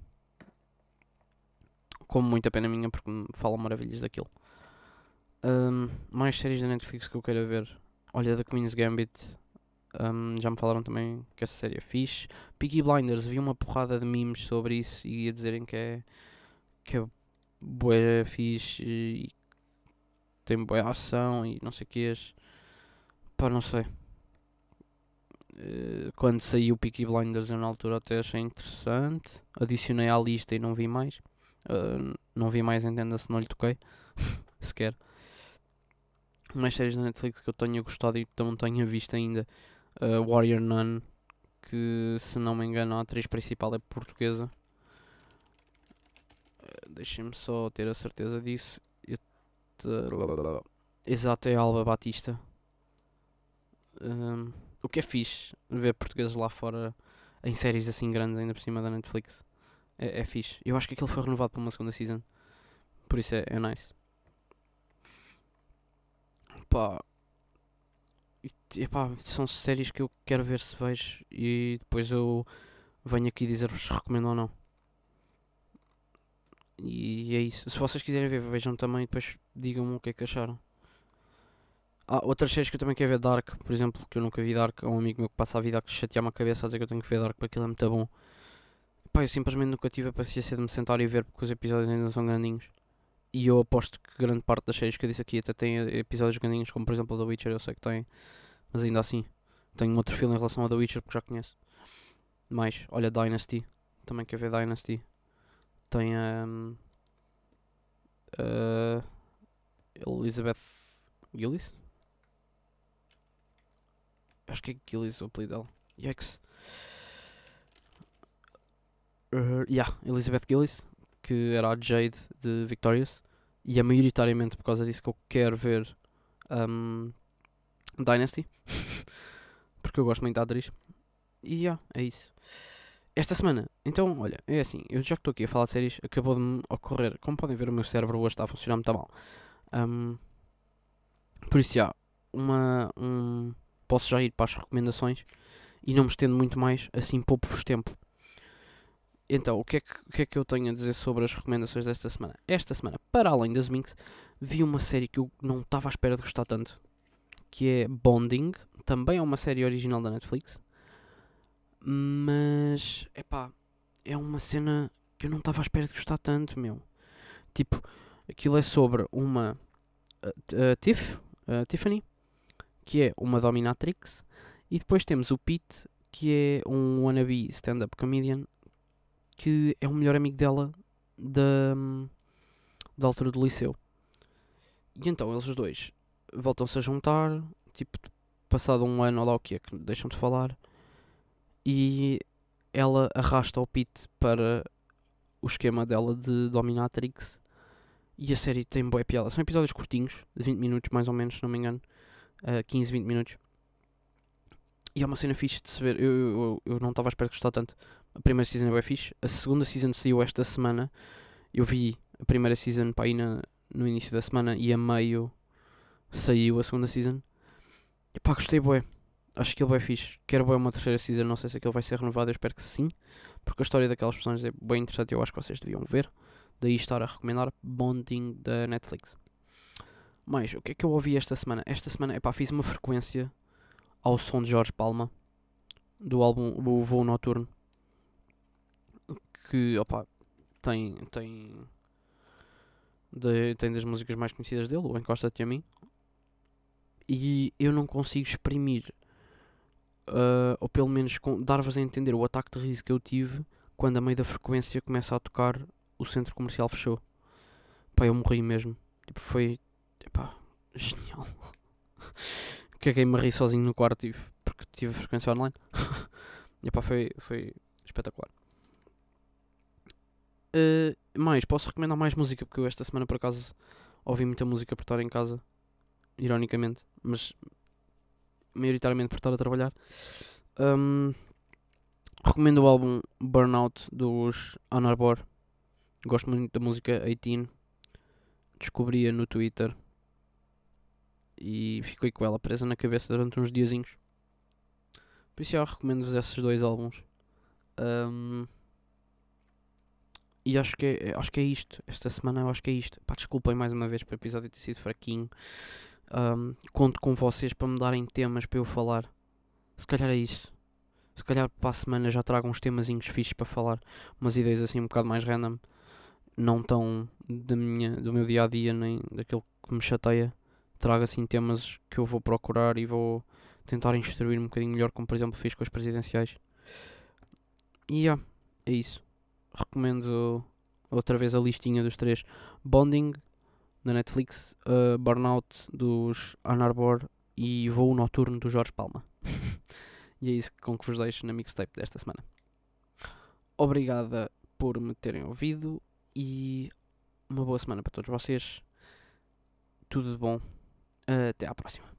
Como 2.08 2.28
muita 2.28 2.50
pena 2.50 2.68
minha, 2.68 2.90
porque 2.90 3.10
me 3.10 3.28
falam 3.34 3.58
maravilhas 3.58 4.02
daquilo. 4.02 4.30
Um, 5.44 5.90
mais 6.10 6.40
séries 6.40 6.62
da 6.62 6.68
Netflix 6.68 7.08
que 7.08 7.16
eu 7.16 7.22
quero 7.22 7.48
ver. 7.48 7.68
Olha, 8.14 8.36
The 8.36 8.44
Queen's 8.44 8.74
Gambit. 8.74 9.12
Um, 10.00 10.40
já 10.40 10.50
me 10.50 10.58
falaram 10.58 10.84
também 10.84 11.26
que 11.36 11.44
essa 11.44 11.54
série 11.54 11.78
é 11.78 11.82
fixe. 11.82 12.28
Peaky 12.60 12.82
Blinders, 12.82 13.26
vi 13.26 13.40
uma 13.40 13.56
porrada 13.56 14.00
de 14.00 14.06
memes 14.06 14.42
sobre 14.42 14.76
isso 14.76 15.08
e 15.08 15.30
a 15.30 15.32
dizerem 15.32 15.66
que 15.66 15.76
é, 15.76 16.04
que 16.84 16.98
é 16.98 17.06
boa 17.60 17.96
fixe 18.26 18.84
e 18.84 19.30
tem 20.46 20.64
boa 20.64 20.90
ação 20.90 21.46
e 21.46 21.60
não 21.62 21.72
sei 21.72 21.86
o 21.86 21.88
que. 21.88 22.14
Pá, 23.36 23.50
não 23.50 23.62
sei. 23.62 23.86
Uh, 25.54 26.12
quando 26.16 26.40
saiu 26.40 26.76
o 26.76 26.78
Peaky 26.78 27.06
Blinders 27.06 27.50
eu 27.50 27.58
na 27.58 27.66
altura 27.68 27.98
até 27.98 28.20
achei 28.20 28.40
interessante. 28.40 29.30
Adicionei 29.60 30.10
à 30.10 30.18
lista 30.20 30.56
e 30.56 30.60
não 30.60 30.74
vi 30.74 30.88
mais. 30.88 31.20
Uh, 31.70 32.18
não 32.36 32.50
vi 32.50 32.62
mais, 32.64 32.86
entenda-se, 32.86 33.30
não 33.30 33.40
lhe 33.40 33.48
toquei. 33.48 33.78
Sequer. 34.60 34.96
Mais 36.54 36.76
séries 36.76 36.96
da 36.96 37.02
Netflix 37.02 37.42
que 37.42 37.50
eu 37.50 37.54
tenha 37.54 37.82
gostado 37.82 38.18
e 38.18 38.26
que 38.26 38.32
não 38.44 38.56
tenha 38.56 38.86
visto 38.86 39.16
ainda. 39.16 39.48
Uh, 40.02 40.24
Warrior 40.26 40.62
Nun. 40.62 41.02
Que 41.62 42.18
se 42.20 42.40
não 42.40 42.56
me 42.56 42.66
engano 42.66 42.96
a 42.96 43.02
atriz 43.02 43.28
principal 43.28 43.76
é 43.76 43.80
portuguesa. 43.80 44.50
Deixem-me 46.88 47.36
só 47.36 47.70
ter 47.70 47.88
a 47.88 47.94
certeza 47.94 48.42
disso. 48.42 48.80
Exato, 51.06 51.50
é 51.50 51.56
Alba 51.56 51.84
Batista. 51.84 52.40
Um, 54.02 54.52
o 54.82 54.90
que 54.90 55.00
é 55.00 55.02
fixe 55.02 55.56
ver 55.70 55.94
portugueses 55.94 56.36
lá 56.36 56.50
fora 56.50 56.96
em 57.44 57.56
séries 57.56 57.88
assim 57.88 58.12
grandes, 58.12 58.38
ainda 58.38 58.54
por 58.54 58.62
cima 58.62 58.82
da 58.82 58.90
Netflix. 58.90 59.44
É, 59.98 60.22
é 60.22 60.26
fixe. 60.26 60.58
Eu 60.66 60.76
acho 60.78 60.88
que 60.88 60.94
aquilo 60.94 61.08
foi 61.08 61.24
renovado 61.24 61.52
para 61.52 61.62
uma 61.62 61.72
segunda 61.72 61.92
season. 61.92 62.22
Por 63.08 63.20
isso 63.20 63.36
é, 63.36 63.46
é 63.48 63.60
nice. 63.60 63.94
Pá. 66.78 67.04
E, 68.76 68.88
pá, 68.88 69.10
são 69.26 69.48
séries 69.48 69.90
que 69.90 70.00
eu 70.00 70.12
quero 70.24 70.44
ver 70.44 70.60
se 70.60 70.76
vejo 70.76 71.26
e 71.32 71.78
depois 71.80 72.12
eu 72.12 72.46
venho 73.04 73.28
aqui 73.28 73.48
dizer-vos 73.48 73.82
se 73.82 73.92
recomendo 73.92 74.28
ou 74.28 74.36
não. 74.36 74.50
E 76.78 77.36
é 77.36 77.40
isso. 77.42 77.68
Se 77.68 77.80
vocês 77.80 78.04
quiserem 78.04 78.30
ver, 78.30 78.42
vejam 78.42 78.76
também 78.76 79.04
e 79.04 79.08
depois 79.08 79.38
digam-me 79.56 79.96
o 79.96 80.00
que 80.00 80.12
é 80.12 80.14
que 80.14 80.24
acharam. 80.24 80.60
Há 82.08 82.24
outras 82.24 82.52
séries 82.52 82.70
que 82.70 82.76
eu 82.76 82.80
também 82.80 82.96
quero 82.96 83.10
ver 83.10 83.20
Dark, 83.20 83.58
por 83.58 83.74
exemplo, 83.74 84.06
que 84.08 84.20
eu 84.20 84.22
nunca 84.22 84.42
vi 84.44 84.54
Dark. 84.54 84.84
É 84.84 84.88
um 84.88 85.00
amigo 85.00 85.22
meu 85.22 85.30
que 85.30 85.36
passa 85.36 85.58
a 85.58 85.62
vida 85.62 85.80
a 85.80 85.84
chatear-me 85.88 86.30
a 86.30 86.32
cabeça 86.32 86.66
a 86.66 86.70
dizer 86.70 86.78
que 86.78 86.84
eu 86.84 86.88
tenho 86.88 87.02
que 87.02 87.10
ver 87.10 87.20
Dark 87.20 87.36
porque 87.36 87.46
aquilo 87.48 87.66
é 87.66 87.68
muito 87.68 87.90
bom. 87.90 88.08
Pá, 89.12 89.24
eu 89.24 89.28
simplesmente 89.28 89.70
nunca 89.70 89.90
tive 89.90 90.10
a 90.10 90.14
paciência 90.14 90.56
de 90.56 90.62
me 90.62 90.70
sentar 90.70 91.02
e 91.02 91.08
ver 91.08 91.24
porque 91.26 91.44
os 91.44 91.50
episódios 91.50 91.90
ainda 91.90 92.12
são 92.12 92.24
grandinhos. 92.24 92.66
E 93.34 93.48
eu 93.48 93.60
aposto 93.60 94.00
que 94.00 94.18
grande 94.18 94.42
parte 94.42 94.66
das 94.66 94.76
séries 94.76 94.98
que 94.98 95.06
eu 95.06 95.10
disse 95.10 95.22
aqui 95.22 95.40
até 95.40 95.54
tem 95.54 95.78
episódios 95.98 96.38
grandinhos, 96.38 96.72
como 96.72 96.86
por 96.86 96.94
exemplo 96.94 97.16
o 97.16 97.20
The 97.20 97.26
Witcher, 97.26 97.52
eu 97.52 97.60
sei 97.60 97.76
que 97.76 97.82
tem. 97.82 98.06
Mas 98.72 98.84
ainda 98.84 99.00
assim, 99.00 99.26
tenho 99.76 99.94
um 99.94 99.98
outro 99.98 100.16
filme 100.16 100.34
em 100.34 100.38
relação 100.38 100.64
ao 100.64 100.70
The 100.70 100.76
Witcher 100.76 101.02
porque 101.02 101.18
já 101.18 101.22
conheço. 101.22 101.58
Mais, 102.50 102.86
olha 102.90 103.12
Dynasty, 103.12 103.66
também 104.06 104.26
quero 104.26 104.42
ver 104.42 104.52
Dynasty. 104.52 105.04
Tem 105.90 106.16
a. 106.16 106.46
Um, 106.48 106.76
uh, 108.40 109.04
Elizabeth 109.96 110.58
Gillis? 111.34 111.72
Acho 114.48 114.64
que 114.64 114.72
é 114.72 114.76
Gillis 114.90 115.22
o 115.22 115.26
apelido 115.26 115.54
dela. 115.54 115.70
Yikes. 116.00 116.40
Uh, 119.34 119.66
yeah, 119.70 119.94
Elizabeth 120.06 120.44
Gillis, 120.48 120.82
que 121.28 121.54
era 121.54 121.70
a 121.70 121.78
Jade 121.80 122.18
de 122.42 122.66
Victorious. 122.66 123.22
E 123.66 123.80
é 123.80 123.84
maioritariamente 123.84 124.56
por 124.56 124.64
causa 124.64 124.86
disso 124.86 125.04
que 125.04 125.10
eu 125.10 125.18
quero 125.28 125.58
ver 125.58 125.96
um, 126.50 127.12
Dynasty. 127.98 128.48
porque 129.82 130.00
eu 130.00 130.06
gosto 130.06 130.22
muito 130.22 130.36
da 130.36 130.44
atriz. 130.44 130.72
E 131.44 131.56
yeah, 131.56 131.80
é 131.94 132.04
isso 132.04 132.32
esta 133.18 133.34
semana, 133.34 133.68
então, 133.84 134.20
olha, 134.20 134.38
é 134.46 134.60
assim, 134.60 134.84
eu 134.92 135.02
já 135.02 135.16
que 135.16 135.22
estou 135.22 135.32
aqui 135.32 135.46
a 135.46 135.48
falar 135.48 135.66
de 135.66 135.72
séries, 135.72 136.00
acabou 136.04 136.36
de 136.36 136.40
me 136.40 136.62
ocorrer, 136.70 137.18
como 137.20 137.36
podem 137.36 137.56
ver, 137.56 137.68
o 137.68 137.72
meu 137.74 137.84
cérebro 137.84 138.20
hoje 138.20 138.34
está 138.34 138.44
a 138.44 138.48
funcionar 138.48 138.76
muito 138.76 138.94
mal. 138.94 139.10
Um, 139.74 140.16
por 141.50 141.60
isso, 141.60 141.74
já, 141.74 141.96
uma, 142.32 142.92
um, 142.96 143.56
posso 143.88 144.08
já 144.08 144.22
ir 144.22 144.32
para 144.34 144.44
as 144.44 144.54
recomendações 144.54 145.26
e 145.84 145.96
não 145.96 146.04
me 146.04 146.10
estendo 146.10 146.36
muito 146.36 146.60
mais, 146.60 146.90
assim 146.94 147.20
poupo-vos 147.20 147.64
tempo. 147.64 147.98
Então, 149.30 149.60
o 149.60 149.66
que, 149.66 149.78
é 149.78 149.82
que, 149.82 149.94
o 150.08 150.12
que 150.12 150.22
é 150.22 150.26
que 150.26 150.38
eu 150.38 150.46
tenho 150.46 150.70
a 150.70 150.74
dizer 150.74 150.94
sobre 150.94 151.26
as 151.26 151.34
recomendações 151.34 151.86
desta 151.86 152.10
semana? 152.10 152.36
Esta 152.48 152.74
semana, 152.74 152.98
para 153.12 153.30
além 153.30 153.52
das 153.52 153.68
Minx, 153.68 153.96
vi 154.40 154.64
uma 154.64 154.80
série 154.80 155.08
que 155.08 155.20
eu 155.20 155.30
não 155.42 155.60
estava 155.60 155.90
à 155.90 155.92
espera 155.92 156.16
de 156.16 156.22
gostar 156.22 156.46
tanto, 156.46 156.80
que 157.52 157.68
é 157.68 157.88
Bonding, 157.90 158.54
também 158.86 159.18
é 159.18 159.22
uma 159.22 159.36
série 159.36 159.66
original 159.66 160.02
da 160.02 160.10
Netflix, 160.10 160.58
mas, 161.82 163.06
epá, 163.14 163.52
é 164.06 164.16
uma 164.16 164.40
cena 164.40 164.90
que 165.18 165.26
eu 165.26 165.30
não 165.30 165.40
estava 165.40 165.60
à 165.60 165.64
espera 165.64 165.86
de 165.86 165.94
gostar 165.94 166.18
tanto, 166.18 166.58
meu. 166.58 166.82
Tipo, 167.54 167.82
aquilo 168.30 168.58
é 168.58 168.62
sobre 168.62 169.06
uma 169.12 169.58
uh, 170.24 170.30
uh, 170.30 170.76
Tiff, 170.80 171.16
uh, 171.48 171.66
Tiffany, 171.68 172.02
que 172.86 173.02
é 173.02 173.14
uma 173.18 173.42
dominatrix, 173.42 174.24
e 174.72 174.80
depois 174.80 175.04
temos 175.04 175.32
o 175.32 175.38
Pete, 175.38 175.86
que 176.12 176.32
é 176.32 176.70
um 176.70 177.04
wannabe 177.04 177.48
stand-up 177.50 177.96
comedian, 177.98 178.46
que 179.38 179.78
é 179.80 179.88
o 179.88 179.94
melhor 179.94 180.16
amigo 180.16 180.36
dela 180.36 180.74
da, 181.18 181.76
da 182.98 183.08
altura 183.08 183.32
do 183.32 183.42
liceu. 183.42 183.74
E 184.96 185.08
então 185.08 185.32
eles 185.32 185.46
dois 185.56 185.92
voltam-se 186.34 186.78
a 186.78 186.82
juntar, 186.82 187.42
tipo, 187.74 187.98
passado 188.50 188.84
um 188.84 189.02
ano 189.02 189.22
ou 189.22 189.28
lá 189.28 189.36
o 189.36 189.40
que 189.40 189.56
é 189.56 189.60
que 189.60 189.76
deixam 189.78 190.10
de 190.10 190.18
falar, 190.18 190.58
e 191.66 192.20
ela 192.74 193.10
arrasta 193.16 193.60
o 193.60 193.68
Pete 193.68 194.08
para 194.20 194.64
o 195.42 195.48
esquema 195.48 195.86
dela 195.86 196.16
de 196.16 196.50
Dominatrix. 196.50 197.40
E 198.18 198.34
a 198.34 198.36
série 198.36 198.66
tem 198.66 198.88
boa 198.88 199.06
piada. 199.06 199.30
São 199.30 199.42
episódios 199.42 199.72
curtinhos, 199.72 200.14
de 200.36 200.44
20 200.44 200.58
minutos 200.58 200.90
mais 200.92 201.08
ou 201.08 201.14
menos, 201.14 201.36
se 201.36 201.44
não 201.44 201.50
me 201.50 201.60
engano. 201.60 201.80
Uh, 202.42 202.64
15, 202.66 202.92
20 202.92 203.04
minutos. 203.06 203.38
E 204.96 205.04
é 205.04 205.06
uma 205.06 205.16
cena 205.16 205.36
fixe 205.36 205.62
de 205.62 205.70
se 205.70 205.80
ver. 205.82 206.00
Eu, 206.00 206.12
eu, 206.12 206.62
eu 206.66 206.80
não 206.80 206.90
estava 206.90 207.08
a 207.08 207.12
esperar 207.12 207.30
que 207.30 207.36
gostar 207.36 207.52
tanto. 207.52 207.76
A 208.18 208.22
primeira 208.22 208.46
season 208.46 208.66
é 208.66 208.72
bem 208.72 208.82
fixe. 208.82 209.14
A 209.22 209.28
segunda 209.28 209.64
season 209.64 209.94
saiu 209.94 210.24
esta 210.24 210.44
semana. 210.44 210.92
Eu 211.54 211.64
vi 211.64 211.96
a 212.20 212.26
primeira 212.26 212.56
season 212.56 212.92
para 212.92 213.06
aí 213.06 213.14
na, 213.14 213.44
no 213.72 213.88
início 213.88 214.12
da 214.12 214.20
semana 214.24 214.56
e 214.56 214.74
a 214.74 214.78
meio 214.78 215.32
saiu 216.10 216.60
a 216.60 216.64
segunda 216.64 216.88
season. 216.88 217.22
E 218.16 218.20
pá, 218.20 218.34
gostei 218.34 218.60
bué. 218.60 218.84
Acho 219.36 219.56
que 219.56 219.62
ele 219.62 219.70
vai 219.70 219.80
fixe. 219.80 220.18
Quero 220.26 220.46
bué 220.46 220.56
uma 220.56 220.72
terceira 220.72 220.98
season. 220.98 221.26
Não 221.26 221.36
sei 221.36 221.48
se 221.52 221.58
aquele 221.58 221.72
vai 221.72 221.84
ser 221.84 222.00
renovado. 222.00 222.32
Eu 222.32 222.32
espero 222.32 222.56
que 222.56 222.64
sim. 222.64 222.90
Porque 223.46 223.62
a 223.62 223.66
história 223.66 223.88
daquelas 223.88 224.16
personagens 224.16 224.52
é 224.52 224.66
bem 224.66 224.82
interessante. 224.82 225.14
Eu 225.14 225.22
acho 225.22 225.32
que 225.32 225.40
vocês 225.40 225.60
deviam 225.60 225.84
ver. 225.88 226.12
Daí 226.60 226.74
estar 226.74 227.04
a 227.04 227.06
recomendar 227.06 227.54
Bonding 227.62 228.36
da 228.40 228.66
Netflix. 228.66 229.16
Mas 230.26 230.56
o 230.56 230.62
que 230.62 230.72
é 230.72 230.76
que 230.76 230.84
eu 230.84 230.90
ouvi 230.90 231.16
esta 231.16 231.36
semana? 231.36 231.62
Esta 231.68 231.92
semana, 231.92 232.16
epá, 232.16 232.34
fiz 232.34 232.50
uma 232.50 232.64
frequência 232.64 233.32
ao 234.02 234.18
som 234.18 234.42
de 234.42 234.50
Jorge 234.50 234.74
Palma 234.74 235.12
do 236.00 236.24
álbum 236.24 236.56
O 236.58 236.84
Voo 236.84 237.04
Noturno 237.04 237.48
que 239.50 239.78
opa, 239.78 240.08
tem 240.62 240.96
tem 241.12 241.54
de, 243.12 243.56
tem 243.56 243.72
das 243.72 243.84
músicas 243.84 244.16
mais 244.16 244.32
conhecidas 244.32 244.68
dele, 244.68 244.82
o 244.84 244.98
Encosta-te 244.98 245.42
a 245.42 245.46
mim 245.46 245.64
e 247.08 247.54
eu 247.60 247.72
não 247.72 247.88
consigo 247.88 248.28
exprimir 248.28 248.94
uh, 250.10 250.58
ou 250.60 250.68
pelo 250.68 250.90
menos 250.90 251.18
dar-vos 251.44 251.78
a 251.78 251.82
entender 251.82 252.14
o 252.14 252.24
ataque 252.24 252.52
de 252.52 252.66
riso 252.66 252.84
que 252.84 252.92
eu 252.92 253.00
tive 253.00 253.46
quando 253.76 253.98
a 253.98 254.02
meio 254.02 254.18
da 254.18 254.24
frequência 254.24 254.82
começa 254.82 255.16
a 255.16 255.20
tocar 255.20 255.60
o 255.98 256.06
centro 256.06 256.36
comercial 256.36 256.68
fechou 256.68 257.00
pá, 257.96 258.06
eu 258.06 258.14
morri 258.14 258.42
mesmo 258.42 258.76
tipo, 259.06 259.20
foi 259.20 259.60
genial 260.76 261.26
caguei-me 262.80 263.18
a 263.18 263.22
rir 263.22 263.32
sozinho 263.32 263.64
no 263.64 263.74
quarto 263.74 264.00
tive, 264.00 264.20
porque 264.46 264.66
tive 264.76 264.94
frequência 264.94 265.32
online. 265.32 265.54
e 266.64 266.72
pá, 266.72 266.82
foi, 266.82 267.12
foi 267.20 267.54
espetacular. 267.86 268.30
Uh, 270.58 271.20
mais, 271.20 271.46
posso 271.46 271.68
recomendar 271.68 271.96
mais 271.96 272.16
música 272.16 272.44
porque 272.46 272.60
eu 272.60 272.66
esta 272.66 272.84
semana 272.84 273.06
por 273.06 273.18
acaso 273.18 273.54
ouvi 274.04 274.26
muita 274.26 274.44
música 274.44 274.76
por 274.76 274.82
estar 274.82 275.00
em 275.00 275.08
casa, 275.08 275.40
ironicamente, 276.18 276.84
mas 277.04 277.32
maioritariamente 278.56 279.10
por 279.10 279.18
estar 279.18 279.32
a 279.32 279.38
trabalhar. 279.38 279.72
Um, 280.60 281.14
recomendo 282.26 282.64
o 282.64 282.68
álbum 282.68 283.02
Burnout 283.20 283.88
dos 283.92 284.58
Anarbor. 284.72 285.20
Gosto 286.06 286.30
muito 286.30 286.52
da 286.52 286.64
música 286.64 287.00
18. 287.00 287.48
Descobri-a 288.60 289.12
no 289.12 289.28
Twitter 289.28 289.76
e 291.40 291.82
fiquei 291.84 292.12
com 292.12 292.26
ela 292.26 292.40
presa 292.40 292.66
na 292.66 292.76
cabeça 292.76 293.14
durante 293.14 293.40
uns 293.40 293.52
diazinhos. 293.52 293.96
Por 295.36 295.44
isso 295.44 295.56
eu 295.56 295.64
recomendo-vos 295.64 296.16
esses 296.16 296.36
dois 296.42 296.64
álbuns. 296.64 297.04
Um, 297.78 298.48
e 300.52 300.58
acho 300.58 300.76
que, 300.76 300.86
é, 300.86 301.14
acho 301.16 301.32
que 301.32 301.40
é 301.40 301.44
isto. 301.44 301.84
Esta 301.88 302.10
semana 302.10 302.42
eu 302.42 302.50
acho 302.50 302.62
que 302.62 302.70
é 302.70 302.74
isto. 302.74 303.00
Pá, 303.06 303.16
desculpem 303.16 303.56
mais 303.56 303.74
uma 303.74 303.88
vez 303.88 304.04
para 304.04 304.14
o 304.14 304.16
episódio 304.16 304.50
ter 304.50 304.60
sido 304.60 304.80
fraquinho. 304.80 305.30
Um, 306.12 306.56
conto 306.72 307.00
com 307.02 307.14
vocês 307.14 307.54
para 307.54 307.68
me 307.68 307.80
darem 307.80 308.06
temas 308.06 308.46
para 308.46 308.60
eu 308.60 308.66
falar. 308.66 309.10
Se 309.76 309.86
calhar 309.86 310.10
é 310.10 310.16
isso. 310.16 310.54
Se 311.16 311.24
calhar 311.24 311.50
para 311.50 311.70
a 311.70 311.74
semana 311.74 312.10
já 312.12 312.24
trago 312.24 312.48
uns 312.48 312.60
temazinhos 312.60 313.08
fixos 313.08 313.34
para 313.34 313.46
falar. 313.46 313.80
Umas 314.22 314.38
ideias 314.38 314.62
assim 314.62 314.80
um 314.80 314.84
bocado 314.84 315.08
mais 315.08 315.24
random. 315.24 315.58
Não 316.36 316.62
tão 316.62 317.10
da 317.28 317.56
minha, 317.56 317.92
do 317.92 318.14
meu 318.14 318.26
dia 318.26 318.44
a 318.44 318.48
dia, 318.48 318.74
nem 318.74 319.02
daquilo 319.12 319.44
que 319.68 319.74
me 319.74 319.82
chateia 319.82 320.34
trago 320.78 321.04
assim 321.04 321.26
temas 321.26 321.80
que 321.90 321.98
eu 321.98 322.06
vou 322.06 322.22
procurar 322.22 322.78
e 322.78 322.86
vou 322.86 323.24
tentar 323.66 323.96
instruir 323.96 324.40
um 324.40 324.44
bocadinho 324.44 324.72
melhor, 324.72 324.92
como 324.92 325.08
por 325.08 325.16
exemplo 325.16 325.38
fiz 325.38 325.54
com 325.54 325.64
as 325.64 325.70
presidenciais. 325.70 326.36
E 327.90 328.04
yeah, 328.04 328.22
é 328.66 328.72
isso. 328.72 329.04
Recomendo 329.58 330.44
outra 330.90 331.18
vez 331.18 331.34
a 331.34 331.40
listinha 331.40 331.84
dos 331.84 331.98
três: 331.98 332.24
Bonding 332.64 333.14
na 333.84 333.94
Netflix, 333.94 334.56
uh, 334.68 334.98
Burnout 334.98 335.48
dos 335.72 336.36
Ann 336.46 336.62
Arbor 336.62 337.10
e 337.36 337.70
Voo 337.70 337.96
Noturno 337.96 338.40
do 338.40 338.50
Jorge 338.50 338.72
Palma. 338.72 339.04
e 340.22 340.30
é 340.30 340.34
isso 340.34 340.52
com 340.62 340.78
que 340.78 340.86
vos 340.86 340.98
deixo 340.98 341.26
na 341.26 341.34
mixtape 341.34 341.74
desta 341.76 341.98
semana. 341.98 342.24
Obrigada 343.58 344.32
por 344.58 344.80
me 344.80 344.94
terem 344.94 345.24
ouvido 345.24 345.82
e 346.16 346.70
uma 347.30 347.44
boa 347.44 347.58
semana 347.58 347.82
para 347.82 347.92
todos 347.92 348.10
vocês. 348.10 348.62
Tudo 349.90 350.12
de 350.12 350.18
bom. 350.18 350.40
Até 351.30 351.48
à 351.48 351.56
próxima. 351.56 351.97